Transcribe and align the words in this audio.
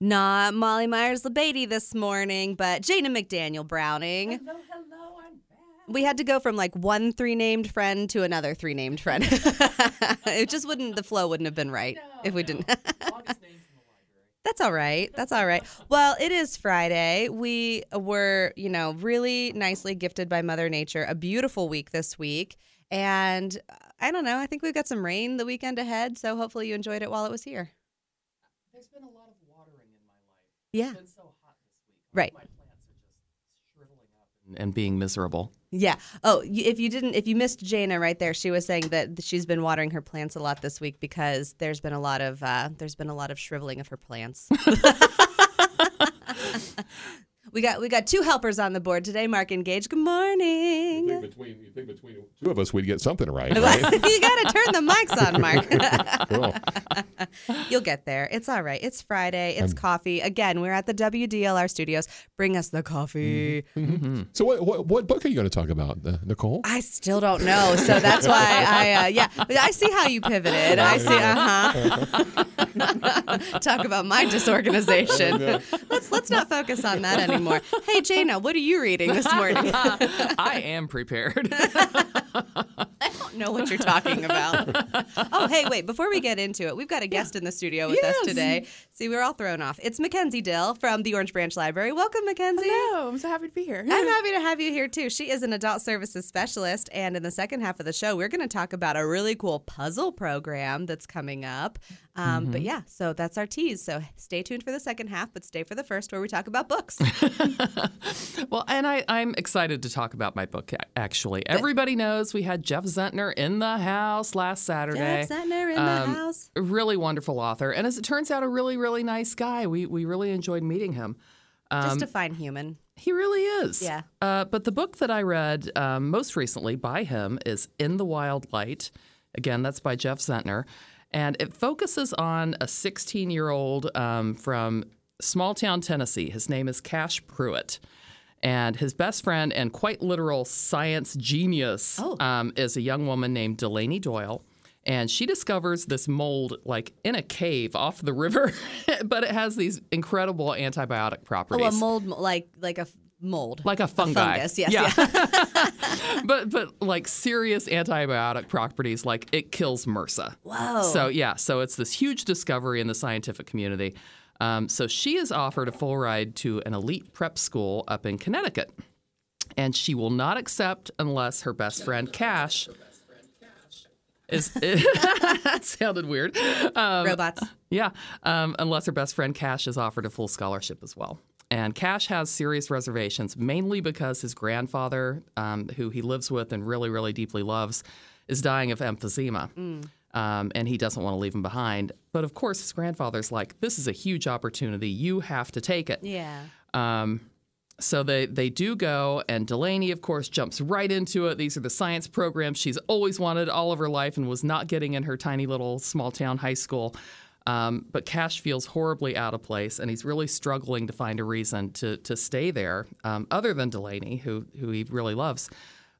Not 0.00 0.52
Molly 0.52 0.86
Meyers 0.86 1.22
LaBadie 1.22 1.68
this 1.68 1.94
morning, 1.94 2.54
but 2.54 2.82
Jana 2.82 3.08
McDaniel 3.08 3.66
Browning. 3.66 4.32
Hello, 4.32 4.58
hello, 4.70 5.16
I'm 5.24 5.36
back. 5.48 5.58
We 5.88 6.02
had 6.02 6.18
to 6.18 6.24
go 6.24 6.38
from 6.38 6.54
like 6.54 6.76
one 6.76 7.12
three 7.12 7.34
named 7.34 7.70
friend 7.72 8.10
to 8.10 8.22
another 8.22 8.54
three 8.54 8.74
named 8.74 9.00
friend. 9.00 9.24
it 9.30 10.50
just 10.50 10.66
wouldn't, 10.68 10.96
the 10.96 11.02
flow 11.02 11.28
wouldn't 11.28 11.46
have 11.46 11.54
been 11.54 11.70
right 11.70 11.96
if 12.24 12.34
we 12.34 12.42
didn't. 12.42 12.68
Longest 12.68 13.40
names 13.40 13.54
in 13.54 13.74
the 13.74 13.82
library. 13.88 14.20
That's 14.44 14.60
all 14.60 14.72
right. 14.74 15.10
That's 15.16 15.32
all 15.32 15.46
right. 15.46 15.64
Well, 15.88 16.14
it 16.20 16.30
is 16.30 16.58
Friday. 16.58 17.30
We 17.30 17.82
were, 17.94 18.52
you 18.54 18.68
know, 18.68 18.92
really 18.92 19.52
nicely 19.54 19.94
gifted 19.94 20.28
by 20.28 20.42
Mother 20.42 20.68
Nature. 20.68 21.06
A 21.08 21.14
beautiful 21.14 21.70
week 21.70 21.92
this 21.92 22.18
week. 22.18 22.56
And 22.90 23.56
uh, 23.70 23.76
I 23.98 24.10
don't 24.10 24.26
know. 24.26 24.36
I 24.36 24.46
think 24.46 24.62
we've 24.62 24.74
got 24.74 24.88
some 24.88 25.02
rain 25.02 25.38
the 25.38 25.46
weekend 25.46 25.78
ahead. 25.78 26.18
So 26.18 26.36
hopefully 26.36 26.68
you 26.68 26.74
enjoyed 26.74 27.00
it 27.00 27.10
while 27.10 27.24
it 27.24 27.30
was 27.32 27.44
here. 27.44 27.70
There's 28.74 28.88
been 28.88 29.04
a 29.04 29.06
lot 29.06 29.28
of 29.28 29.34
watering 29.48 29.80
in 29.88 30.04
my 30.04 30.12
life. 30.12 30.65
Yeah. 30.76 30.90
It's 30.90 30.96
been 30.98 31.06
so 31.06 31.22
hot 31.42 31.54
this 31.62 31.72
week. 31.88 31.96
All 32.14 32.18
Right. 32.20 32.32
My 32.34 32.40
plants 32.40 32.54
are 32.58 32.94
just 32.96 33.74
shriveling 33.74 34.08
up 34.20 34.28
and, 34.46 34.58
and 34.60 34.74
being 34.74 34.98
miserable. 34.98 35.52
Yeah. 35.72 35.96
Oh, 36.24 36.42
if 36.44 36.78
you 36.78 36.88
didn't, 36.88 37.14
if 37.14 37.26
you 37.26 37.34
missed 37.36 37.60
Jana 37.60 37.98
right 38.00 38.18
there, 38.18 38.32
she 38.34 38.50
was 38.50 38.64
saying 38.64 38.88
that 38.90 39.22
she's 39.22 39.44
been 39.46 39.62
watering 39.62 39.90
her 39.90 40.00
plants 40.00 40.36
a 40.36 40.40
lot 40.40 40.62
this 40.62 40.80
week 40.80 41.00
because 41.00 41.54
there's 41.58 41.80
been 41.80 41.92
a 41.92 42.00
lot 42.00 42.20
of 42.20 42.42
uh, 42.42 42.70
there's 42.78 42.94
been 42.94 43.08
a 43.10 43.14
lot 43.14 43.30
of 43.30 43.38
shriveling 43.38 43.80
of 43.80 43.88
her 43.88 43.96
plants. 43.96 44.48
we 47.52 47.60
got 47.60 47.80
we 47.80 47.88
got 47.88 48.06
two 48.06 48.22
helpers 48.22 48.58
on 48.58 48.72
the 48.72 48.80
board 48.80 49.04
today. 49.04 49.26
Mark 49.26 49.50
and 49.50 49.64
Gage. 49.64 49.88
Good 49.88 49.98
You 49.98 50.04
morning. 50.04 51.08
think 51.08 51.20
between 51.22 51.60
you 51.60 51.70
think 51.74 51.86
between 51.88 52.16
two 52.46 52.52
of 52.52 52.58
us 52.58 52.72
we'd 52.72 52.86
get 52.86 53.00
something 53.00 53.30
right, 53.30 53.48
you 53.54 53.60
got 53.60 53.72
to 53.72 54.52
turn 54.52 54.72
the 54.72 54.92
mics 54.92 55.26
on, 55.26 55.40
Mark. 55.40 55.68
cool. 56.28 56.54
You'll 57.68 57.80
get 57.80 58.04
there. 58.04 58.28
It's 58.30 58.48
all 58.48 58.62
right. 58.62 58.80
It's 58.82 59.02
Friday. 59.02 59.56
It's 59.56 59.72
coffee. 59.72 60.20
Again, 60.20 60.60
we're 60.60 60.72
at 60.72 60.86
the 60.86 60.94
WDLR 60.94 61.68
studios. 61.68 62.06
Bring 62.36 62.56
us 62.56 62.68
the 62.68 62.82
coffee. 62.82 63.64
So 64.32 64.44
what, 64.44 64.64
what 64.64 64.86
what 64.86 65.06
book 65.06 65.24
are 65.24 65.28
you 65.28 65.34
going 65.34 65.48
to 65.48 65.54
talk 65.54 65.70
about, 65.70 65.98
uh, 66.06 66.18
Nicole? 66.24 66.60
I 66.64 66.80
still 66.80 67.20
don't 67.20 67.42
know, 67.42 67.74
so 67.76 67.98
that's 67.98 68.28
why 68.28 68.64
I 68.66 68.92
uh, 68.92 69.06
yeah. 69.08 69.28
I 69.38 69.70
see 69.70 69.90
how 69.90 70.06
you 70.06 70.20
pivoted. 70.20 70.78
I 70.78 70.98
see. 70.98 71.08
Uh 71.16 71.34
huh. 72.14 73.58
Talk 73.58 73.84
about 73.84 74.06
my 74.06 74.24
disorganization. 74.26 75.38
let's 75.90 76.12
let's 76.12 76.30
not 76.30 76.48
focus 76.48 76.84
on 76.84 77.02
that 77.02 77.18
anymore. 77.28 77.60
Hey 77.86 78.00
Jana, 78.02 78.38
what 78.38 78.54
are 78.54 78.60
you 78.60 78.80
reading 78.80 79.12
this 79.14 79.32
morning? 79.34 79.70
I 79.74 80.62
am 80.64 80.88
prepared. 80.88 81.52
I 83.00 83.10
don't 83.18 83.36
know 83.36 83.50
what 83.52 83.68
you're 83.70 83.78
talking 83.78 84.24
about. 84.24 84.68
oh, 85.32 85.48
hey, 85.48 85.64
wait, 85.70 85.86
before 85.86 86.08
we 86.08 86.20
get 86.20 86.38
into 86.38 86.66
it, 86.66 86.76
we've 86.76 86.88
got 86.88 87.02
a 87.02 87.06
guest 87.06 87.36
in 87.36 87.44
the 87.44 87.52
studio 87.52 87.88
with 87.88 88.02
us 88.04 88.16
today. 88.24 88.66
See, 88.98 89.10
we're 89.10 89.20
all 89.20 89.34
thrown 89.34 89.60
off. 89.60 89.78
It's 89.82 90.00
Mackenzie 90.00 90.40
Dyll 90.40 90.74
from 90.74 91.02
the 91.02 91.12
Orange 91.12 91.34
Branch 91.34 91.54
Library. 91.54 91.92
Welcome, 91.92 92.24
Mackenzie. 92.24 92.64
Hello, 92.66 93.08
I'm 93.10 93.18
so 93.18 93.28
happy 93.28 93.46
to 93.46 93.52
be 93.52 93.62
here. 93.62 93.80
I'm 93.86 93.88
happy 94.08 94.30
to 94.30 94.40
have 94.40 94.58
you 94.58 94.72
here 94.72 94.88
too. 94.88 95.10
She 95.10 95.28
is 95.30 95.42
an 95.42 95.52
adult 95.52 95.82
services 95.82 96.24
specialist, 96.26 96.88
and 96.94 97.14
in 97.14 97.22
the 97.22 97.30
second 97.30 97.60
half 97.60 97.78
of 97.78 97.84
the 97.84 97.92
show, 97.92 98.16
we're 98.16 98.28
going 98.28 98.40
to 98.40 98.48
talk 98.48 98.72
about 98.72 98.96
a 98.96 99.06
really 99.06 99.34
cool 99.34 99.60
puzzle 99.60 100.12
program 100.12 100.86
that's 100.86 101.04
coming 101.04 101.44
up. 101.44 101.78
Um, 102.18 102.46
But 102.46 102.62
yeah, 102.62 102.80
so 102.86 103.12
that's 103.12 103.36
our 103.36 103.44
tease. 103.46 103.82
So 103.82 104.00
stay 104.16 104.42
tuned 104.42 104.62
for 104.62 104.72
the 104.72 104.80
second 104.80 105.08
half, 105.08 105.30
but 105.34 105.44
stay 105.44 105.62
for 105.62 105.74
the 105.74 105.84
first, 105.84 106.10
where 106.10 106.20
we 106.22 106.28
talk 106.28 106.46
about 106.46 106.66
books. 106.66 106.98
well, 108.50 108.64
and 108.66 108.86
I, 108.86 109.04
I'm 109.08 109.34
excited 109.36 109.82
to 109.82 109.90
talk 109.90 110.14
about 110.14 110.34
my 110.34 110.46
book, 110.46 110.72
actually. 110.96 111.46
Everybody 111.46 111.96
knows 111.96 112.32
we 112.32 112.40
had 112.40 112.62
Jeff 112.62 112.84
Zentner 112.84 113.34
in 113.34 113.58
the 113.58 113.76
house 113.76 114.34
last 114.34 114.64
Saturday. 114.64 114.98
Jeff 114.98 115.28
Zentner 115.28 115.70
in 115.70 115.78
Um, 115.78 116.14
the 116.14 116.18
house. 116.20 116.50
Really 116.56 116.96
wonderful 116.96 117.38
author. 117.38 117.70
And 117.72 117.86
as 117.86 117.98
it 117.98 118.02
turns 118.02 118.30
out, 118.30 118.42
a 118.42 118.48
really, 118.48 118.78
really 118.78 118.85
nice 118.94 119.34
guy. 119.34 119.66
We, 119.66 119.86
we 119.86 120.04
really 120.04 120.30
enjoyed 120.30 120.62
meeting 120.62 120.92
him. 120.92 121.16
Just 121.70 122.02
a 122.02 122.06
fine 122.06 122.34
human. 122.34 122.76
He 122.94 123.10
really 123.12 123.42
is. 123.42 123.82
Yeah. 123.82 124.02
Uh, 124.22 124.44
but 124.44 124.64
the 124.64 124.72
book 124.72 124.98
that 124.98 125.10
I 125.10 125.22
read 125.22 125.70
um, 125.76 126.10
most 126.10 126.36
recently 126.36 126.76
by 126.76 127.02
him 127.02 127.38
is 127.44 127.68
In 127.78 127.96
the 127.96 128.04
Wild 128.04 128.52
Light. 128.52 128.90
Again, 129.34 129.62
that's 129.62 129.80
by 129.80 129.96
Jeff 129.96 130.18
Zentner. 130.18 130.64
And 131.10 131.36
it 131.40 131.52
focuses 131.52 132.12
on 132.14 132.54
a 132.60 132.68
16 132.68 133.30
year 133.30 133.48
old 133.50 133.90
um, 133.96 134.34
from 134.34 134.84
small 135.20 135.54
town 135.54 135.80
Tennessee. 135.80 136.30
His 136.30 136.48
name 136.48 136.68
is 136.68 136.80
Cash 136.80 137.26
Pruitt. 137.26 137.80
And 138.42 138.76
his 138.76 138.94
best 138.94 139.24
friend 139.24 139.52
and 139.52 139.72
quite 139.72 140.02
literal 140.02 140.44
science 140.44 141.16
genius 141.16 141.98
Oh. 142.00 142.16
um, 142.20 142.52
is 142.56 142.76
a 142.76 142.80
young 142.80 143.06
woman 143.06 143.32
named 143.32 143.56
Delaney 143.56 143.98
Doyle. 143.98 144.42
And 144.86 145.10
she 145.10 145.26
discovers 145.26 145.86
this 145.86 146.06
mold 146.06 146.58
like 146.64 146.92
in 147.04 147.16
a 147.16 147.22
cave 147.22 147.74
off 147.74 148.00
the 148.00 148.12
river, 148.12 148.52
but 149.04 149.24
it 149.24 149.30
has 149.32 149.56
these 149.56 149.80
incredible 149.90 150.50
antibiotic 150.50 151.24
properties 151.24 151.66
Oh, 151.66 151.68
a 151.68 151.72
mold, 151.72 152.06
like 152.06 152.48
like 152.60 152.78
a 152.78 152.86
mold, 153.20 153.62
like 153.64 153.80
a 153.80 153.88
fungi. 153.88 154.34
fungus. 154.36 154.56
Yes, 154.58 154.72
yeah. 154.72 154.92
yeah. 154.96 155.70
but 156.24 156.50
but 156.50 156.80
like 156.80 157.08
serious 157.08 157.66
antibiotic 157.68 158.46
properties, 158.46 159.04
like 159.04 159.26
it 159.32 159.50
kills 159.50 159.86
MRSA. 159.86 160.36
Whoa. 160.44 160.82
So 160.82 161.08
yeah, 161.08 161.34
so 161.34 161.60
it's 161.60 161.74
this 161.74 161.92
huge 161.92 162.24
discovery 162.24 162.80
in 162.80 162.86
the 162.86 162.94
scientific 162.94 163.46
community. 163.48 163.96
Um, 164.40 164.68
so 164.68 164.86
she 164.86 165.16
is 165.16 165.32
offered 165.32 165.66
a 165.68 165.72
full 165.72 165.96
ride 165.96 166.36
to 166.36 166.62
an 166.64 166.74
elite 166.74 167.12
prep 167.12 167.38
school 167.38 167.82
up 167.88 168.06
in 168.06 168.18
Connecticut, 168.18 168.70
and 169.56 169.74
she 169.74 169.94
will 169.96 170.10
not 170.10 170.36
accept 170.36 170.92
unless 171.00 171.42
her 171.42 171.52
best 171.52 171.84
friend 171.84 172.12
Cash. 172.12 172.68
Is 174.28 174.50
that 174.50 175.60
sounded 175.62 176.06
weird? 176.06 176.36
Um, 176.74 177.06
Robots. 177.06 177.42
yeah, 177.70 177.90
um, 178.22 178.56
unless 178.58 178.86
her 178.86 178.92
best 178.92 179.14
friend 179.14 179.34
Cash 179.34 179.66
is 179.66 179.76
offered 179.76 180.06
a 180.06 180.10
full 180.10 180.28
scholarship 180.28 180.82
as 180.82 180.96
well. 180.96 181.20
And 181.50 181.74
Cash 181.76 182.08
has 182.08 182.28
serious 182.28 182.70
reservations, 182.70 183.36
mainly 183.36 183.80
because 183.80 184.20
his 184.20 184.34
grandfather, 184.34 185.22
um, 185.36 185.68
who 185.76 185.90
he 185.90 186.02
lives 186.02 186.28
with 186.30 186.52
and 186.52 186.66
really, 186.66 186.90
really 186.90 187.12
deeply 187.12 187.42
loves, 187.44 187.84
is 188.26 188.42
dying 188.42 188.72
of 188.72 188.80
emphysema. 188.80 189.50
Um, 190.14 190.50
and 190.54 190.66
he 190.66 190.76
doesn't 190.76 191.00
want 191.00 191.14
to 191.14 191.18
leave 191.18 191.34
him 191.34 191.42
behind. 191.42 191.92
But 192.12 192.24
of 192.24 192.34
course, 192.34 192.60
his 192.60 192.72
grandfather's 192.72 193.30
like, 193.30 193.60
This 193.60 193.78
is 193.78 193.86
a 193.86 193.92
huge 193.92 194.26
opportunity. 194.26 194.88
You 194.88 195.20
have 195.20 195.52
to 195.52 195.60
take 195.60 195.88
it. 195.88 196.00
Yeah. 196.02 196.40
Um, 196.74 197.20
so 197.78 198.02
they 198.02 198.26
they 198.26 198.48
do 198.50 198.74
go, 198.76 199.22
and 199.28 199.46
Delaney, 199.46 199.90
of 199.90 200.00
course, 200.00 200.28
jumps 200.28 200.60
right 200.60 200.90
into 200.90 201.26
it. 201.26 201.36
These 201.38 201.56
are 201.56 201.60
the 201.60 201.70
science 201.70 202.08
programs 202.08 202.58
she's 202.58 202.78
always 202.88 203.20
wanted 203.20 203.48
all 203.48 203.72
of 203.72 203.78
her 203.78 203.88
life 203.88 204.16
and 204.16 204.28
was 204.28 204.42
not 204.42 204.66
getting 204.66 204.94
in 204.94 205.02
her 205.02 205.16
tiny 205.16 205.46
little 205.46 205.78
small 205.78 206.10
town 206.10 206.38
high 206.38 206.54
school. 206.54 206.94
Um, 207.46 207.84
but 207.92 208.04
Cash 208.06 208.40
feels 208.40 208.66
horribly 208.66 209.16
out 209.16 209.32
of 209.32 209.42
place, 209.42 209.78
and 209.78 209.88
he's 209.88 210.04
really 210.04 210.26
struggling 210.26 210.88
to 210.88 210.92
find 210.92 211.20
a 211.20 211.24
reason 211.24 211.70
to 211.74 211.96
to 211.98 212.16
stay 212.16 212.50
there, 212.50 212.86
um, 213.04 213.26
other 213.30 213.54
than 213.54 213.70
Delaney, 213.70 214.16
who 214.16 214.46
who 214.58 214.70
he 214.70 214.84
really 214.84 215.14
loves. 215.14 215.48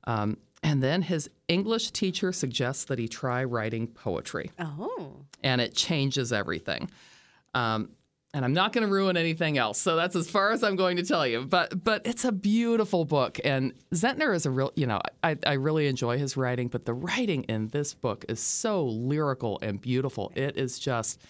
Um, 0.05 0.39
and 0.63 0.83
then 0.83 1.03
his 1.03 1.29
English 1.47 1.91
teacher 1.93 2.33
suggests 2.33 2.85
that 2.87 2.99
he 2.99 3.07
try 3.07 3.45
writing 3.45 3.87
poetry 3.87 4.51
Oh. 4.59 5.13
and 5.45 5.61
it 5.61 5.75
changes 5.75 6.33
everything. 6.33 6.91
Um, 7.55 7.91
and 8.37 8.45
I'm 8.45 8.53
not 8.53 8.75
going 8.75 8.87
to 8.87 8.93
ruin 8.93 9.17
anything 9.17 9.57
else, 9.57 9.79
so 9.79 9.97
that's 9.97 10.15
as 10.15 10.29
far 10.29 10.53
as 10.53 10.63
I'm 10.63 10.77
going 10.77 10.99
to 10.99 11.03
tell 11.03 11.27
you. 11.27 11.47
But 11.47 11.83
but 11.83 12.03
it's 12.05 12.27
a 12.27 12.33
beautiful 12.33 13.07
book, 13.07 13.41
and 13.43 13.73
Zentner 13.95 14.35
is 14.35 14.45
a 14.45 14.51
real 14.51 14.73
you 14.77 14.87
know 14.87 15.01
I 15.25 15.39
I 15.47 15.55
really 15.55 15.87
enjoy 15.87 16.19
his 16.19 16.37
writing, 16.37 16.69
but 16.69 16.85
the 16.85 16.93
writing 16.93 17.45
in 17.45 17.69
this 17.69 17.95
book 17.95 18.27
is 18.29 18.39
so 18.39 18.85
lyrical 18.85 19.59
and 19.63 19.81
beautiful. 19.81 20.33
It 20.37 20.59
is 20.59 20.79
just 20.79 21.25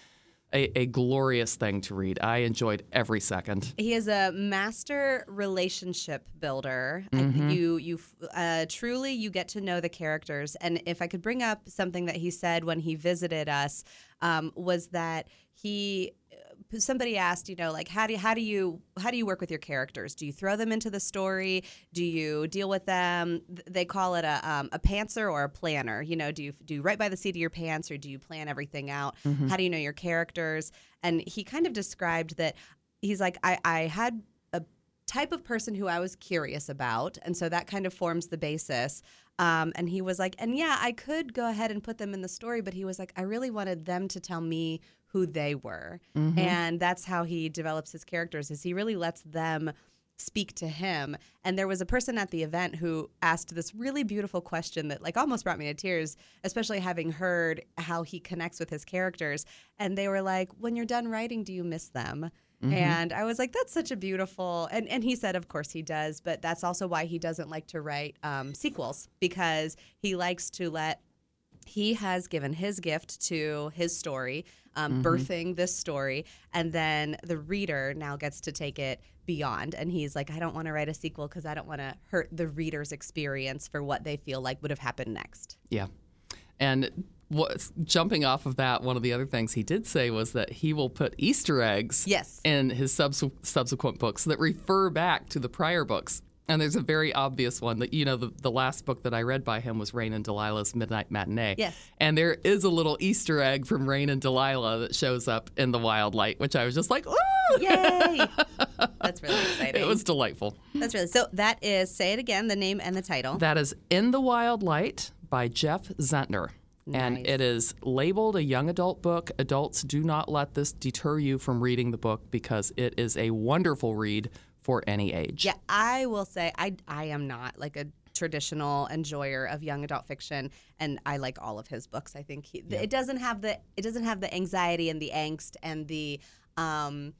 a, 0.53 0.79
a 0.79 0.85
glorious 0.87 1.55
thing 1.55 1.81
to 1.81 1.95
read. 1.95 2.19
I 2.21 2.39
enjoyed 2.39 2.83
every 2.91 3.19
second. 3.19 3.73
He 3.77 3.93
is 3.93 4.07
a 4.07 4.31
master 4.33 5.25
relationship 5.27 6.27
builder. 6.39 7.05
Mm-hmm. 7.11 7.49
You, 7.49 7.77
you 7.77 7.99
uh, 8.33 8.65
truly 8.69 9.13
you 9.13 9.29
get 9.29 9.49
to 9.49 9.61
know 9.61 9.79
the 9.79 9.89
characters. 9.89 10.55
And 10.55 10.81
if 10.85 11.01
I 11.01 11.07
could 11.07 11.21
bring 11.21 11.43
up 11.43 11.67
something 11.67 12.05
that 12.05 12.15
he 12.15 12.31
said 12.31 12.63
when 12.63 12.79
he 12.79 12.95
visited 12.95 13.49
us, 13.49 13.83
um, 14.21 14.51
was 14.55 14.87
that 14.87 15.27
he. 15.53 16.11
Somebody 16.77 17.17
asked, 17.17 17.49
you 17.49 17.55
know, 17.55 17.71
like 17.71 17.87
how 17.87 18.07
do 18.07 18.13
you, 18.13 18.19
how 18.19 18.33
do 18.33 18.41
you 18.41 18.81
how 18.99 19.11
do 19.11 19.17
you 19.17 19.25
work 19.25 19.39
with 19.39 19.49
your 19.49 19.59
characters? 19.59 20.15
Do 20.15 20.25
you 20.25 20.33
throw 20.33 20.55
them 20.55 20.71
into 20.71 20.89
the 20.89 20.99
story? 20.99 21.63
Do 21.93 22.03
you 22.03 22.47
deal 22.47 22.67
with 22.69 22.85
them? 22.85 23.41
They 23.69 23.85
call 23.85 24.15
it 24.15 24.25
a 24.25 24.39
um, 24.47 24.69
a 24.71 24.79
pantser 24.79 25.31
or 25.31 25.43
a 25.43 25.49
planner. 25.49 26.01
You 26.01 26.15
know, 26.15 26.31
do 26.31 26.43
you 26.43 26.53
do 26.65 26.75
you 26.75 26.81
write 26.81 26.99
by 26.99 27.09
the 27.09 27.17
seat 27.17 27.31
of 27.31 27.37
your 27.37 27.49
pants 27.49 27.89
or 27.89 27.97
do 27.97 28.09
you 28.09 28.19
plan 28.19 28.47
everything 28.47 28.89
out? 28.89 29.15
How 29.49 29.57
do 29.57 29.63
you 29.63 29.69
know 29.69 29.77
your 29.77 29.93
characters? 29.93 30.71
And 31.03 31.23
he 31.27 31.43
kind 31.43 31.65
of 31.65 31.73
described 31.73 32.37
that 32.37 32.55
he's 33.01 33.21
like 33.21 33.37
I 33.43 33.57
I 33.63 33.79
had 33.81 34.21
a 34.53 34.61
type 35.05 35.31
of 35.31 35.43
person 35.43 35.75
who 35.75 35.87
I 35.87 35.99
was 35.99 36.15
curious 36.15 36.69
about. 36.69 37.17
And 37.21 37.35
so 37.37 37.49
that 37.49 37.67
kind 37.67 37.85
of 37.85 37.93
forms 37.93 38.27
the 38.27 38.37
basis. 38.37 39.01
Um, 39.39 39.71
and 39.75 39.87
he 39.87 40.01
was 40.01 40.17
like, 40.17 40.35
and 40.39 40.55
yeah, 40.57 40.77
I 40.79 40.91
could 40.91 41.33
go 41.33 41.47
ahead 41.47 41.69
and 41.71 41.83
put 41.83 41.99
them 41.99 42.13
in 42.13 42.21
the 42.21 42.27
story, 42.27 42.61
but 42.61 42.73
he 42.73 42.85
was 42.85 42.97
like, 42.97 43.13
I 43.15 43.21
really 43.21 43.51
wanted 43.51 43.85
them 43.85 44.07
to 44.07 44.19
tell 44.19 44.41
me 44.41 44.81
who 45.17 45.25
they 45.25 45.55
were. 45.55 45.99
And 46.37 46.79
that's 46.79 47.05
how 47.05 47.23
he 47.23 47.49
develops 47.49 47.91
his 47.91 48.03
characters 48.03 48.51
is 48.51 48.61
he 48.61 48.73
really 48.73 48.95
lets 48.95 49.21
them 49.21 49.71
speak 50.19 50.53
to 50.55 50.67
him. 50.67 51.15
And 51.43 51.57
there 51.57 51.67
was 51.67 51.81
a 51.81 51.85
person 51.85 52.17
at 52.17 52.29
the 52.29 52.43
event 52.43 52.75
who 52.75 53.09
asked 53.21 53.53
this 53.53 53.73
really 53.73 54.03
beautiful 54.03 54.41
question 54.41 54.87
that 54.89 55.01
like 55.01 55.17
almost 55.17 55.43
brought 55.43 55.57
me 55.59 55.65
to 55.65 55.73
tears, 55.73 56.17
especially 56.43 56.79
having 56.79 57.11
heard 57.11 57.63
how 57.77 58.03
he 58.03 58.19
connects 58.19 58.59
with 58.59 58.69
his 58.69 58.85
characters. 58.85 59.45
And 59.79 59.97
they 59.97 60.07
were 60.07 60.21
like, 60.21 60.49
"When 60.59 60.75
you're 60.75 60.85
done 60.85 61.07
writing, 61.07 61.43
do 61.43 61.53
you 61.53 61.63
miss 61.63 61.89
them?" 61.89 62.29
And 62.73 63.13
I 63.13 63.23
was 63.23 63.37
like, 63.37 63.51
that's 63.51 63.71
such 63.71 63.91
a 63.91 63.95
beautiful. 63.95 64.67
And, 64.71 64.87
and 64.87 65.03
he 65.03 65.15
said, 65.15 65.35
of 65.35 65.47
course 65.47 65.69
he 65.71 65.83
does, 65.83 66.21
but 66.21 66.41
that's 66.41 66.63
also 66.63 66.87
why 66.87 67.05
he 67.05 67.19
doesn't 67.19 67.49
like 67.49 67.67
to 67.67 67.81
write 67.81 68.15
um, 68.23 68.55
sequels 68.55 69.09
because 69.19 69.77
he 69.99 70.15
likes 70.15 70.49
to 70.51 70.71
let 70.71 71.01
he 71.67 71.93
has 71.95 72.27
given 72.27 72.53
his 72.53 72.79
gift 72.79 73.21
to 73.27 73.71
his 73.75 73.97
story, 73.97 74.45
um, 74.75 75.03
birthing 75.03 75.55
this 75.55 75.75
story, 75.75 76.25
and 76.53 76.71
then 76.71 77.17
the 77.23 77.37
reader 77.37 77.93
now 77.95 78.15
gets 78.15 78.41
to 78.41 78.51
take 78.51 78.79
it 78.79 79.01
beyond. 79.25 79.75
And 79.75 79.91
he's 79.91 80.15
like, 80.15 80.31
I 80.31 80.39
don't 80.39 80.55
want 80.55 80.67
to 80.67 80.71
write 80.73 80.87
a 80.89 80.93
sequel 80.93 81.27
because 81.27 81.45
I 81.45 81.53
don't 81.53 81.67
want 81.67 81.81
to 81.81 81.95
hurt 82.11 82.29
the 82.31 82.47
reader's 82.47 82.91
experience 82.91 83.67
for 83.67 83.83
what 83.83 84.03
they 84.03 84.17
feel 84.17 84.41
like 84.41 84.61
would 84.61 84.71
have 84.71 84.79
happened 84.79 85.13
next. 85.13 85.57
Yeah. 85.69 85.87
And 86.59 87.03
what, 87.29 87.67
jumping 87.83 88.23
off 88.23 88.45
of 88.45 88.55
that, 88.55 88.83
one 88.83 88.95
of 88.95 89.03
the 89.03 89.11
other 89.13 89.25
things 89.25 89.53
he 89.53 89.63
did 89.63 89.85
say 89.85 90.09
was 90.09 90.31
that 90.31 90.49
he 90.51 90.71
will 90.73 90.89
put 90.89 91.13
Easter 91.17 91.61
eggs 91.61 92.05
Yes. 92.07 92.39
in 92.43 92.69
his 92.69 92.93
subs- 92.93 93.23
subsequent 93.43 93.99
books 93.99 94.23
that 94.23 94.39
refer 94.39 94.89
back 94.89 95.27
to 95.29 95.39
the 95.39 95.49
prior 95.49 95.83
books. 95.83 96.21
And 96.49 96.61
there's 96.61 96.77
a 96.77 96.81
very 96.81 97.11
obvious 97.13 97.61
one 97.61 97.79
that, 97.79 97.93
you 97.93 98.05
know, 98.05 98.15
the, 98.15 98.31
the 98.41 98.51
last 98.51 98.85
book 98.85 99.03
that 99.03 99.13
I 99.13 99.23
read 99.23 99.43
by 99.43 99.59
him 99.59 99.79
was 99.79 99.93
Rain 99.93 100.13
and 100.13 100.23
Delilah's 100.23 100.73
Midnight 100.75 101.11
Matinee. 101.11 101.55
Yes. 101.57 101.75
And 101.99 102.17
there 102.17 102.37
is 102.43 102.63
a 102.63 102.69
little 102.69 102.95
Easter 103.01 103.41
egg 103.41 103.65
from 103.65 103.87
Rain 103.87 104.09
and 104.09 104.21
Delilah 104.21 104.79
that 104.79 104.95
shows 104.95 105.27
up 105.27 105.49
in 105.57 105.71
the 105.71 105.79
Wild 105.79 106.15
Light, 106.15 106.39
which 106.39 106.55
I 106.55 106.63
was 106.63 106.73
just 106.73 106.89
like, 106.89 107.05
ooh! 107.05 107.15
Yay! 107.59 108.27
That's 109.01 109.21
really 109.21 109.41
exciting. 109.41 109.81
It 109.81 109.85
was 109.85 110.03
delightful. 110.03 110.57
That's 110.73 110.93
really 110.93 111.07
so. 111.07 111.27
That 111.33 111.59
is 111.61 111.93
say 111.93 112.13
it 112.13 112.19
again, 112.19 112.47
the 112.47 112.55
name 112.55 112.79
and 112.81 112.95
the 112.95 113.01
title. 113.01 113.37
That 113.37 113.57
is 113.57 113.75
In 113.89 114.11
the 114.11 114.21
Wild 114.21 114.63
Light 114.63 115.11
by 115.29 115.47
Jeff 115.49 115.89
Zentner. 115.89 116.49
And 116.93 117.27
it 117.27 117.41
is 117.41 117.75
labeled 117.81 118.37
a 118.37 118.43
young 118.43 118.69
adult 118.69 119.01
book. 119.01 119.31
Adults 119.37 119.81
do 119.83 120.03
not 120.03 120.29
let 120.29 120.53
this 120.53 120.71
deter 120.71 121.19
you 121.19 121.37
from 121.37 121.59
reading 121.59 121.91
the 121.91 121.97
book 121.97 122.31
because 122.31 122.71
it 122.77 122.93
is 122.97 123.17
a 123.17 123.31
wonderful 123.31 123.93
read 123.95 124.29
for 124.67 124.83
any 124.85 125.13
age. 125.13 125.45
Yeah, 125.45 125.53
I 125.69 126.07
will 126.07 126.25
say 126.25 126.51
I 126.57 126.75
I 126.89 127.05
am 127.05 127.25
not 127.25 127.57
like 127.57 127.77
a 127.77 127.87
traditional 128.13 128.87
enjoyer 128.87 129.45
of 129.45 129.63
young 129.63 129.85
adult 129.85 130.05
fiction 130.07 130.51
and 130.77 130.99
I 131.05 131.17
like 131.17 131.37
all 131.41 131.57
of 131.57 131.67
his 131.67 131.87
books. 131.87 132.17
I 132.17 132.21
think 132.21 132.45
he, 132.45 132.63
it 132.69 132.89
doesn't 132.89 133.17
have 133.17 133.41
the 133.41 133.57
it 133.77 133.83
doesn't 133.83 134.03
have 134.03 134.19
the 134.19 134.31
anxiety 134.33 134.89
and 134.89 135.01
the 135.01 135.11
angst 135.15 135.55
and 135.63 135.87
the 135.87 136.19
um, 136.57 137.13